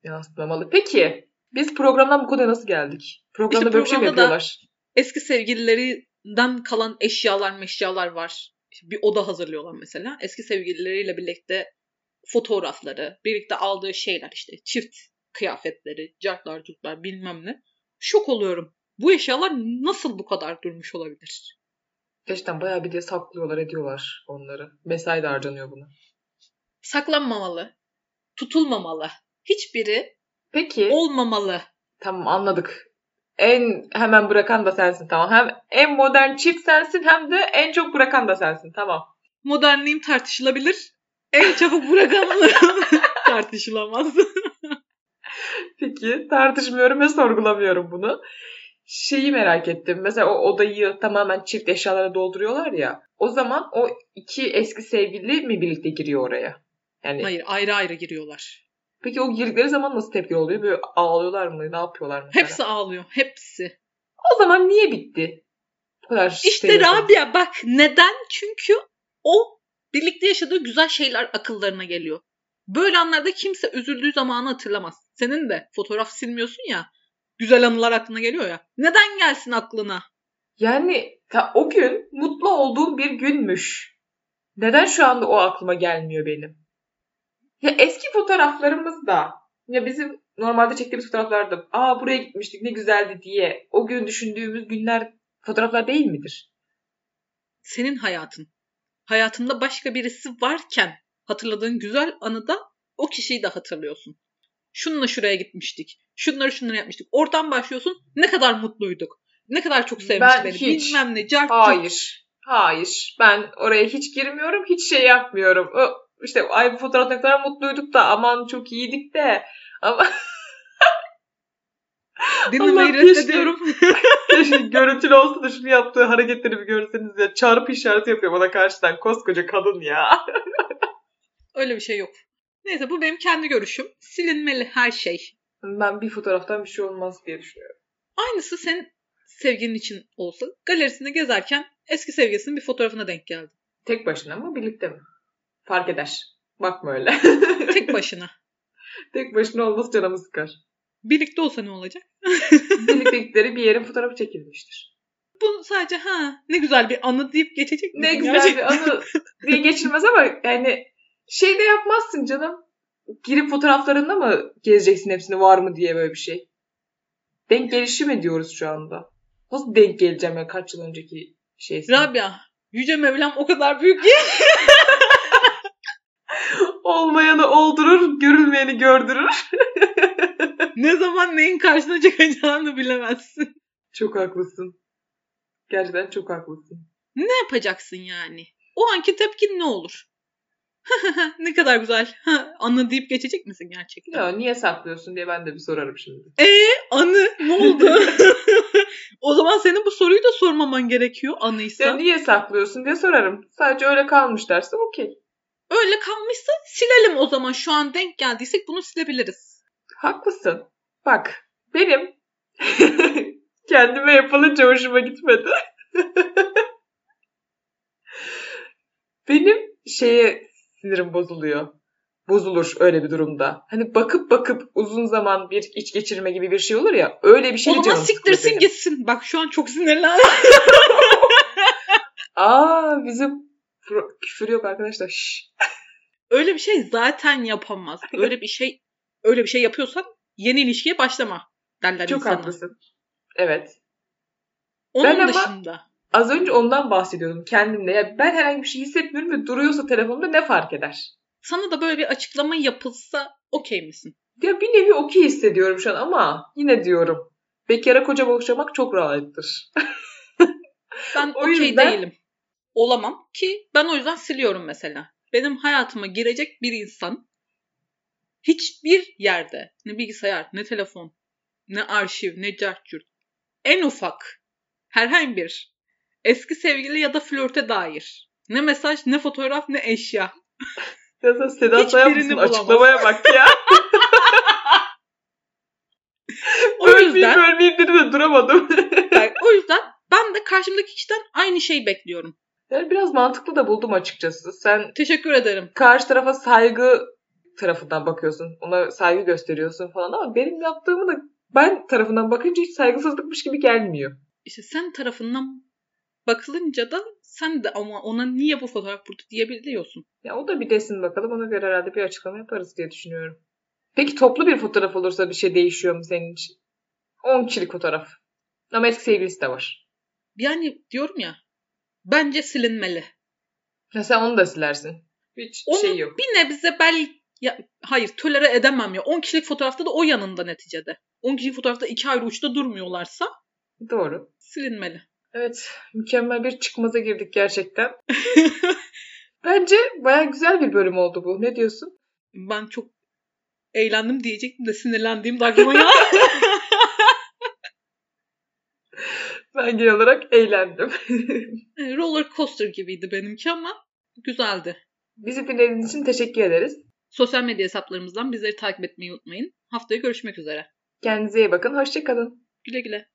Yansıtmamalı. 0.03 0.69
Peki 0.69 1.29
biz 1.53 1.73
programdan 1.73 2.23
bu 2.23 2.27
konuya 2.27 2.47
nasıl 2.47 2.67
geldik? 2.67 3.23
Programda 3.33 3.65
İşte 3.65 3.73
böyle 3.73 3.85
bir 3.85 3.89
şey 3.89 3.99
mi 3.99 4.05
yapıyorlar? 4.05 4.57
Eski 4.95 5.19
sevgililerinden 5.19 6.63
kalan 6.63 6.97
eşyalar 6.99 7.59
meşyalar 7.59 8.07
var. 8.07 8.53
İşte 8.71 8.89
bir 8.89 8.99
oda 9.01 9.27
hazırlıyorlar 9.27 9.73
mesela. 9.79 10.17
Eski 10.21 10.43
sevgilileriyle 10.43 11.17
birlikte 11.17 11.65
fotoğrafları, 12.27 13.19
birlikte 13.25 13.55
aldığı 13.55 13.93
şeyler 13.93 14.29
işte 14.33 14.53
çift 14.65 14.95
kıyafetleri, 15.33 16.15
cartlar 16.19 16.63
curtlar 16.63 17.03
bilmem 17.03 17.45
ne. 17.45 17.61
Şok 17.99 18.29
oluyorum. 18.29 18.73
Bu 18.97 19.13
eşyalar 19.13 19.51
nasıl 19.83 20.19
bu 20.19 20.25
kadar 20.25 20.61
durmuş 20.61 20.95
olabilir? 20.95 21.59
Gerçekten 22.25 22.61
bayağı 22.61 22.83
bir 22.83 22.91
de 22.91 23.01
saklıyorlar 23.01 23.57
ediyorlar 23.57 24.25
onları. 24.27 24.71
Mesai 24.85 25.23
de 25.23 25.27
harcanıyor 25.27 25.71
buna. 25.71 25.85
Saklanmamalı, 26.81 27.75
tutulmamalı. 28.35 29.09
Hiçbiri 29.45 30.17
Peki 30.51 30.89
olmamalı. 30.91 31.61
tamam 31.99 32.27
anladık. 32.27 32.87
En 33.37 33.89
hemen 33.93 34.29
bırakan 34.29 34.65
da 34.65 34.71
sensin 34.71 35.07
tamam. 35.07 35.31
Hem 35.31 35.57
en 35.71 35.95
modern 35.95 36.35
çift 36.35 36.65
sensin 36.65 37.03
hem 37.03 37.31
de 37.31 37.35
en 37.37 37.71
çok 37.71 37.93
bırakan 37.93 38.27
da 38.27 38.35
sensin 38.35 38.71
tamam. 38.71 39.03
Modernliğim 39.43 40.01
tartışılabilir. 40.01 40.92
En 41.33 41.53
çabuk 41.55 41.91
bırakanlı 41.91 42.49
tartışılamaz. 43.25 44.13
Peki 45.79 46.27
tartışmıyorum 46.29 46.99
ve 46.99 47.09
sorgulamıyorum 47.09 47.91
bunu. 47.91 48.21
şeyi 48.85 49.31
merak 49.31 49.67
ettim. 49.67 49.99
Mesela 50.01 50.27
o 50.29 50.37
odayı 50.51 50.97
tamamen 51.01 51.43
çift 51.43 51.69
eşyalara 51.69 52.13
dolduruyorlar 52.13 52.71
ya. 52.71 53.01
O 53.17 53.27
zaman 53.29 53.69
o 53.73 53.87
iki 54.15 54.49
eski 54.49 54.81
sevgili 54.81 55.41
mi 55.47 55.61
birlikte 55.61 55.89
giriyor 55.89 56.27
oraya? 56.27 56.61
Yani 57.03 57.23
Hayır 57.23 57.43
ayrı 57.45 57.75
ayrı 57.75 57.93
giriyorlar. 57.93 58.67
peki 59.03 59.21
o 59.21 59.33
girdikleri 59.35 59.69
zaman 59.69 59.95
nasıl 59.95 60.11
tepki 60.11 60.35
oluyor? 60.35 60.61
Böyle 60.61 60.77
ağlıyorlar 60.95 61.47
mı? 61.47 61.71
Ne 61.71 61.77
yapıyorlar 61.77 62.23
mesela? 62.23 62.41
Hepsi 62.45 62.63
ağlıyor. 62.63 63.03
Hepsi. 63.09 63.77
O 64.33 64.37
zaman 64.37 64.69
niye 64.69 64.91
bitti? 64.91 65.43
Bu 66.03 66.07
kadar 66.07 66.41
İşte 66.43 66.67
seviyorsanız. 66.67 67.03
Rabia 67.03 67.33
bak 67.33 67.49
neden? 67.63 68.13
Çünkü 68.29 68.73
o 69.23 69.59
birlikte 69.93 70.27
yaşadığı 70.27 70.63
güzel 70.63 70.87
şeyler 70.87 71.23
akıllarına 71.23 71.83
geliyor. 71.83 72.19
Böyle 72.67 72.97
anlarda 72.97 73.31
kimse 73.31 73.71
üzüldüğü 73.73 74.11
zamanı 74.11 74.47
hatırlamaz. 74.49 74.95
Senin 75.13 75.49
de 75.49 75.69
fotoğraf 75.75 76.11
silmiyorsun 76.11 76.69
ya. 76.69 76.89
Güzel 77.37 77.67
anılar 77.67 77.91
aklına 77.91 78.19
geliyor 78.19 78.47
ya. 78.47 78.67
Neden 78.77 79.17
gelsin 79.19 79.51
aklına? 79.51 80.03
Yani 80.57 81.19
ta, 81.29 81.51
o 81.55 81.69
gün 81.69 82.09
mutlu 82.11 82.49
olduğum 82.49 82.97
bir 82.97 83.11
günmüş. 83.11 83.93
Neden 84.57 84.85
şu 84.85 85.05
anda 85.05 85.27
o 85.27 85.35
aklıma 85.35 85.73
gelmiyor 85.73 86.25
benim? 86.25 86.57
Ya 87.61 87.71
eski 87.79 88.11
fotoğraflarımız 88.13 89.07
da 89.07 89.33
ya 89.67 89.85
bizim 89.85 90.21
normalde 90.37 90.75
çektiğimiz 90.75 91.05
fotoğraflarda 91.05 91.67
aa 91.71 92.01
buraya 92.01 92.17
gitmiştik 92.17 92.61
ne 92.61 92.71
güzeldi 92.71 93.19
diye 93.21 93.67
o 93.71 93.87
gün 93.87 94.07
düşündüğümüz 94.07 94.67
günler 94.67 95.13
fotoğraflar 95.41 95.87
değil 95.87 96.05
midir? 96.05 96.51
Senin 97.61 97.95
hayatın. 97.95 98.52
Hayatında 99.05 99.61
başka 99.61 99.95
birisi 99.95 100.29
varken 100.41 100.95
hatırladığın 101.23 101.79
güzel 101.79 102.13
anıda 102.21 102.59
o 102.97 103.07
kişiyi 103.07 103.43
de 103.43 103.47
hatırlıyorsun. 103.47 104.15
Şununla 104.73 105.07
şuraya 105.07 105.35
gitmiştik. 105.35 105.99
Şunları 106.15 106.51
şunları 106.51 106.77
yapmıştık. 106.77 107.07
Oradan 107.11 107.51
başlıyorsun. 107.51 107.97
Ne 108.15 108.27
kadar 108.27 108.53
mutluyduk. 108.53 109.19
Ne 109.49 109.61
kadar 109.61 109.87
çok 109.87 110.01
sevmişti 110.01 110.37
Ben 110.37 110.45
beni. 110.45 110.53
hiç. 110.53 110.87
Bilmem 110.87 111.15
ne. 111.15 111.27
Cart. 111.27 111.51
Hayır. 111.51 112.25
Hayır. 112.45 113.15
Ben 113.19 113.51
oraya 113.57 113.85
hiç 113.85 114.15
girmiyorum. 114.15 114.63
Hiç 114.69 114.89
şey 114.89 115.03
yapmıyorum. 115.05 115.69
O, 115.75 115.89
işte 116.23 116.43
ay 116.49 116.73
bu 116.73 116.77
fotoğrafta 116.77 117.21
kadar 117.21 117.39
mutluyduk 117.39 117.93
da 117.93 118.05
aman 118.05 118.47
çok 118.47 118.71
iyiydik 118.71 119.13
de. 119.13 119.43
Ama 119.81 120.07
Dinlemeyi 122.51 122.93
reddediyorum. 122.93 123.59
Görüntülü 124.71 125.15
olsa 125.15 125.43
da 125.43 125.49
şunu 125.49 125.69
yaptığı 125.69 126.03
hareketleri 126.03 126.59
bir 126.59 126.65
görseniz 126.65 127.19
ya. 127.19 127.33
Çarpı 127.33 127.71
işareti 127.71 128.09
yapıyor 128.09 128.31
bana 128.31 128.51
karşıdan. 128.51 128.99
Koskoca 128.99 129.45
kadın 129.45 129.81
ya. 129.81 130.09
Öyle 131.55 131.75
bir 131.75 131.81
şey 131.81 131.97
yok. 131.97 132.09
Neyse 132.65 132.89
bu 132.89 133.01
benim 133.01 133.17
kendi 133.17 133.47
görüşüm. 133.47 133.87
Silinmeli 133.99 134.65
her 134.65 134.91
şey. 134.91 135.33
Ben 135.63 136.01
bir 136.01 136.09
fotoğraftan 136.09 136.63
bir 136.63 136.69
şey 136.69 136.85
olmaz 136.85 137.25
diye 137.25 137.39
düşünüyorum. 137.39 137.75
Aynısı 138.17 138.57
senin 138.57 138.93
sevgilin 139.27 139.75
için 139.75 140.03
olsa 140.17 140.45
galerisinde 140.65 141.09
gezerken 141.09 141.65
eski 141.87 142.11
sevgilisinin 142.11 142.57
bir 142.57 142.61
fotoğrafına 142.61 143.07
denk 143.07 143.27
geldi. 143.27 143.51
Tek 143.85 144.05
başına 144.05 144.35
mı 144.35 144.55
birlikte 144.55 144.87
mi? 144.87 144.99
Fark 145.63 145.89
eder. 145.89 146.23
Bakma 146.59 146.93
öyle. 146.93 147.13
Tek 147.73 147.93
başına. 147.93 148.29
Tek 149.13 149.35
başına 149.35 149.63
olması 149.63 149.91
canımı 149.91 150.17
sıkar. 150.17 150.49
Birlikte 151.03 151.41
olsa 151.41 151.61
ne 151.61 151.71
olacak? 151.71 152.03
Birliktelikleri 152.87 153.55
bir 153.55 153.63
yerin 153.63 153.83
fotoğrafı 153.83 154.15
çekilmiştir. 154.15 154.93
Bu 155.41 155.63
sadece 155.63 155.97
ha 155.97 156.35
ne 156.49 156.57
güzel 156.57 156.89
bir 156.89 157.07
anı 157.07 157.33
deyip 157.33 157.55
geçecek 157.55 157.93
Ne 157.95 158.07
misin 158.07 158.17
güzel 158.17 158.33
gerçekten? 158.33 158.67
bir 158.69 158.91
anı 158.91 159.01
diye 159.47 159.57
geçilmez 159.57 160.05
ama 160.05 160.25
yani 160.43 160.85
şey 161.27 161.59
de 161.59 161.63
yapmazsın 161.63 162.25
canım. 162.25 162.55
Girip 163.23 163.49
fotoğraflarında 163.49 164.15
mı 164.15 164.53
gezeceksin 164.63 165.09
hepsini 165.11 165.39
var 165.39 165.57
mı 165.57 165.75
diye 165.75 165.95
böyle 165.95 166.13
bir 166.13 166.17
şey. 166.17 166.49
Denk 167.49 167.71
gelişi 167.71 168.05
mi 168.05 168.23
diyoruz 168.23 168.51
şu 168.51 168.69
anda? 168.69 169.09
Nasıl 169.51 169.75
denk 169.75 169.99
geleceğim 169.99 170.37
ya 170.37 170.47
kaç 170.47 170.73
yıl 170.73 170.81
önceki 170.81 171.35
şeysin? 171.57 171.93
Rabia, 171.93 172.31
Yüce 172.71 172.95
Mevlam 172.95 173.33
o 173.37 173.45
kadar 173.45 173.81
büyük 173.81 174.03
ki 174.03 174.09
Olmayanı 176.83 177.47
oldurur, 177.47 178.19
görülmeyeni 178.19 178.77
gördürür. 178.77 179.49
ne 180.75 180.97
zaman 180.97 181.37
neyin 181.37 181.57
karşına 181.57 182.01
çıkacağını 182.01 182.77
bilemezsin. 182.77 183.55
Çok 183.93 184.15
haklısın. 184.15 184.79
Gerçekten 185.69 186.09
çok 186.09 186.29
haklısın. 186.29 186.87
Ne 187.15 187.37
yapacaksın 187.43 187.97
yani? 187.97 188.45
O 188.75 188.87
anki 188.87 189.15
tepkin 189.15 189.59
ne 189.59 189.63
olur? 189.63 190.03
ne 191.39 191.53
kadar 191.53 191.77
güzel. 191.77 192.15
Anı 192.59 192.89
deyip 192.89 193.09
geçecek 193.09 193.45
misin 193.45 193.69
gerçekten? 193.73 194.19
Ya 194.19 194.31
niye 194.31 194.55
saklıyorsun 194.55 195.15
diye 195.15 195.27
ben 195.27 195.45
de 195.45 195.53
bir 195.53 195.59
sorarım 195.59 195.97
şimdi. 195.97 196.23
Anı 196.91 197.27
ne 197.39 197.53
oldu? 197.53 197.85
o 199.21 199.33
zaman 199.33 199.57
senin 199.57 199.85
bu 199.85 199.91
soruyu 199.91 200.23
da 200.23 200.31
sormaman 200.31 200.89
gerekiyor 200.89 201.37
anıysa. 201.39 201.83
Ya 201.83 201.95
niye 201.95 202.19
saklıyorsun 202.19 202.85
diye 202.85 202.95
sorarım. 202.95 203.47
Sadece 203.51 203.85
öyle 203.85 204.07
kalmış 204.07 204.49
derse 204.49 204.75
okey. 204.77 205.19
Öyle 205.69 205.99
kalmışsa 205.99 206.51
silelim 206.65 207.17
o 207.17 207.27
zaman. 207.27 207.51
Şu 207.51 207.71
an 207.71 207.93
denk 207.93 208.17
geldiysek 208.17 208.67
bunu 208.67 208.81
silebiliriz. 208.81 209.52
Haklısın. 209.97 210.63
Bak 211.05 211.49
benim 211.73 212.15
kendime 213.69 214.13
yapılınca 214.13 214.67
hoşuma 214.67 214.99
gitmedi. 214.99 215.49
benim 219.29 219.57
şeye 219.87 220.47
sinirim 220.81 221.13
bozuluyor. 221.13 221.67
Bozulur 222.29 222.73
öyle 222.79 223.03
bir 223.03 223.09
durumda. 223.09 223.61
Hani 223.69 223.95
bakıp 223.95 224.31
bakıp 224.31 224.71
uzun 224.75 225.05
zaman 225.05 225.49
bir 225.49 225.71
iç 225.75 225.93
geçirme 225.93 226.31
gibi 226.31 226.51
bir 226.51 226.59
şey 226.59 226.77
olur 226.77 226.93
ya. 226.93 227.19
Öyle 227.23 227.53
bir 227.53 227.57
şey 227.57 227.73
o 227.79 227.83
zaman 227.83 227.97
siktirsin 227.97 228.49
benim. 228.49 228.59
gitsin. 228.59 229.07
Bak 229.07 229.23
şu 229.23 229.39
an 229.39 229.49
çok 229.49 229.69
sinirlendim. 229.69 230.25
Aa 232.35 233.05
bizim 233.05 233.31
küfür 234.21 234.49
yok 234.49 234.65
arkadaşlar. 234.65 235.07
Şşş. 235.09 235.49
öyle 236.29 236.53
bir 236.53 236.59
şey 236.59 236.83
zaten 236.83 237.43
yapamaz. 237.43 238.01
Öyle 238.13 238.41
bir 238.41 238.47
şey 238.47 238.81
öyle 239.23 239.43
bir 239.43 239.47
şey 239.47 239.61
yapıyorsan 239.61 240.05
yeni 240.37 240.61
ilişkiye 240.61 240.97
başlama 240.97 241.41
derler 241.83 242.07
Çok 242.07 242.19
insana. 242.19 242.35
haklısın. 242.37 242.79
Evet. 243.35 243.77
Onun 244.93 245.05
Ben 245.09 245.19
ama- 245.19 245.33
dışında 245.33 245.81
Az 246.13 246.31
önce 246.31 246.51
ondan 246.51 246.91
bahsediyordum 246.91 247.43
kendimle. 247.45 247.91
Ya 247.93 248.15
ben 248.17 248.31
herhangi 248.35 248.61
bir 248.63 248.67
şey 248.67 248.81
hissetmiyorum 248.81 249.31
ve 249.31 249.45
duruyorsa 249.47 249.85
telefonumda 249.85 250.27
ne 250.27 250.45
fark 250.45 250.73
eder? 250.73 251.09
sana 251.41 251.71
da 251.71 251.81
böyle 251.81 251.97
bir 251.97 252.03
açıklama 252.09 252.55
yapılsa 252.55 253.31
okey 253.51 253.81
misin? 253.85 254.15
Ya 254.43 254.61
bir 254.61 254.67
nevi 254.67 254.93
okey 254.93 255.23
hissediyorum 255.23 255.79
şu 255.79 255.91
an 255.91 255.95
ama 255.95 256.51
yine 256.55 256.83
diyorum. 256.83 257.17
Bekara 257.69 258.03
koca 258.03 258.27
boşamak 258.27 258.75
çok 258.75 258.93
rahattır. 258.93 259.71
Ben 261.15 261.29
okey 261.35 261.53
yüzden- 261.67 261.91
değilim. 261.93 262.13
Olamam 262.73 263.29
ki 263.33 263.69
ben 263.75 263.85
o 263.85 263.95
yüzden 263.95 264.15
siliyorum 264.15 264.63
mesela. 264.65 265.09
Benim 265.33 265.57
hayatıma 265.57 266.07
girecek 266.07 266.61
bir 266.61 266.71
insan 266.71 267.27
hiçbir 268.43 269.15
yerde 269.17 269.73
ne 269.85 269.97
bilgisayar, 269.97 270.47
ne 270.53 270.63
telefon, 270.63 271.15
ne 271.67 271.83
arşiv, 271.83 272.33
ne 272.41 272.55
cartcurt 272.55 273.05
en 273.65 273.83
ufak 273.83 274.41
herhangi 274.89 275.35
bir 275.35 275.73
eski 276.23 276.55
sevgili 276.55 276.99
ya 276.99 277.13
da 277.13 277.19
flörte 277.19 277.69
dair 277.69 278.33
ne 278.49 278.61
mesaj, 278.61 279.05
ne 279.05 279.19
fotoğraf, 279.19 279.69
ne 279.69 279.81
eşya. 279.83 280.33
Ya 281.23 281.33
sen 281.33 281.47
Sedat 281.47 281.93
bulamaz. 281.93 282.51
Açıklamaya 282.51 283.03
bak 283.03 283.21
ya. 283.35 283.45
O 286.79 286.87
ölmeyeyim 286.87 287.15
yüzden, 287.15 287.53
ölmeyeyim 287.53 287.77
dedi 287.77 287.93
de 287.93 288.11
duramadım. 288.11 288.69
yani 289.11 289.33
o 289.45 289.51
yüzden 289.51 289.79
ben 290.11 290.35
de 290.35 290.43
karşımdaki 290.43 290.95
kişiden 290.95 291.21
aynı 291.33 291.61
şeyi 291.61 291.85
bekliyorum. 291.85 292.37
yani 292.71 292.89
biraz 292.89 293.13
mantıklı 293.13 293.55
da 293.55 293.67
buldum 293.67 293.93
açıkçası. 293.93 294.51
Sen 294.53 294.91
Teşekkür 294.95 295.31
ederim. 295.33 295.71
karşı 295.75 296.07
tarafa 296.07 296.33
saygı 296.33 297.05
tarafından 297.59 298.05
bakıyorsun. 298.05 298.57
Ona 298.61 298.91
saygı 298.91 299.21
gösteriyorsun 299.21 299.91
falan 299.91 300.11
ama 300.11 300.35
benim 300.35 300.61
yaptığımı 300.61 301.07
da 301.07 301.21
ben 301.55 301.87
tarafından 301.87 302.31
bakınca 302.31 302.61
hiç 302.61 302.75
saygısızlıkmış 302.75 303.43
gibi 303.43 303.59
gelmiyor. 303.59 304.17
İşte 304.45 304.61
sen 304.61 304.91
tarafından 304.91 305.63
bakılınca 306.27 306.91
da 306.91 307.03
sen 307.21 307.63
de 307.63 307.69
ama 307.73 308.01
ona 308.01 308.25
niye 308.25 308.61
bu 308.61 308.67
fotoğraf 308.67 309.07
burada 309.07 309.23
diyebiliyorsun. 309.29 310.05
Ya 310.23 310.37
o 310.37 310.47
da 310.47 310.59
bir 310.59 310.69
desin 310.69 311.01
bakalım. 311.01 311.31
Ona 311.31 311.45
göre 311.45 311.65
herhalde 311.65 311.95
bir 311.95 312.03
açıklama 312.03 312.37
yaparız 312.37 312.77
diye 312.77 312.91
düşünüyorum. 312.91 313.43
Peki 313.95 314.15
toplu 314.15 314.47
bir 314.47 314.57
fotoğraf 314.57 314.95
olursa 314.95 315.29
bir 315.29 315.33
şey 315.33 315.55
değişiyor 315.55 315.95
mu 315.95 316.03
senin 316.03 316.33
için? 316.33 316.55
10 317.23 317.45
kişilik 317.45 317.71
fotoğraf. 317.71 318.09
Ama 318.71 318.87
eski 318.87 319.03
sevgilisi 319.03 319.41
de 319.41 319.49
var. 319.49 319.87
Yani 320.37 320.81
diyorum 320.91 321.19
ya 321.19 321.35
bence 322.05 322.41
silinmeli. 322.41 323.03
Ya 323.93 324.03
sen 324.03 324.21
onu 324.21 324.37
da 324.37 324.45
silersin. 324.45 324.95
Hiç 325.37 325.63
Onu 325.67 325.79
şey 325.79 325.97
yok. 325.97 326.17
bir 326.17 326.39
nebze 326.39 326.77
bel 326.79 327.07
ya, 327.43 327.57
hayır 327.81 328.07
tolere 328.17 328.55
edemem 328.55 328.93
ya. 328.93 329.01
10 329.01 329.21
kişilik 329.21 329.45
fotoğrafta 329.45 329.85
da 329.85 329.89
o 329.93 330.03
yanında 330.03 330.43
neticede. 330.43 330.97
10 331.21 331.35
kişilik 331.35 331.55
fotoğrafta 331.55 331.87
iki 331.87 332.09
ayrı 332.09 332.25
uçta 332.25 332.55
durmuyorlarsa 332.55 333.25
Doğru. 333.89 334.31
silinmeli. 334.39 335.01
Evet. 335.33 335.69
Mükemmel 335.93 336.43
bir 336.43 336.59
çıkmaza 336.59 336.99
girdik 336.99 337.33
gerçekten. 337.33 337.91
Bence 339.43 339.75
baya 339.99 340.23
güzel 340.23 340.61
bir 340.61 340.73
bölüm 340.73 340.97
oldu 340.97 341.23
bu. 341.25 341.41
Ne 341.41 341.55
diyorsun? 341.55 341.99
Ben 342.33 342.65
çok 342.65 342.91
eğlendim 343.73 344.23
diyecektim 344.23 344.65
de 344.65 344.73
sinirlendiğim 344.73 345.39
de 345.39 345.45
aklıma 345.45 345.73
geldi. 345.73 345.85
Ben 349.55 349.77
genel 349.77 349.93
olarak 349.93 350.33
eğlendim. 350.33 350.89
E, 351.77 351.97
Roller 351.97 352.25
coaster 352.35 352.67
gibiydi 352.67 353.09
benimki 353.11 353.51
ama 353.51 353.85
güzeldi. 354.23 354.77
Bizi 355.17 355.47
dinlediğiniz 355.47 355.89
için 355.89 356.03
teşekkür 356.03 356.41
ederiz. 356.41 356.83
Sosyal 357.13 357.43
medya 357.43 357.63
hesaplarımızdan 357.63 358.31
bizleri 358.31 358.55
takip 358.55 358.85
etmeyi 358.85 359.13
unutmayın. 359.13 359.51
Haftaya 359.69 360.01
görüşmek 360.01 360.39
üzere. 360.39 360.67
Kendinize 361.03 361.39
iyi 361.39 361.51
bakın. 361.51 361.75
Hoşçakalın. 361.75 362.47
Güle 362.63 362.81
güle. 362.81 363.12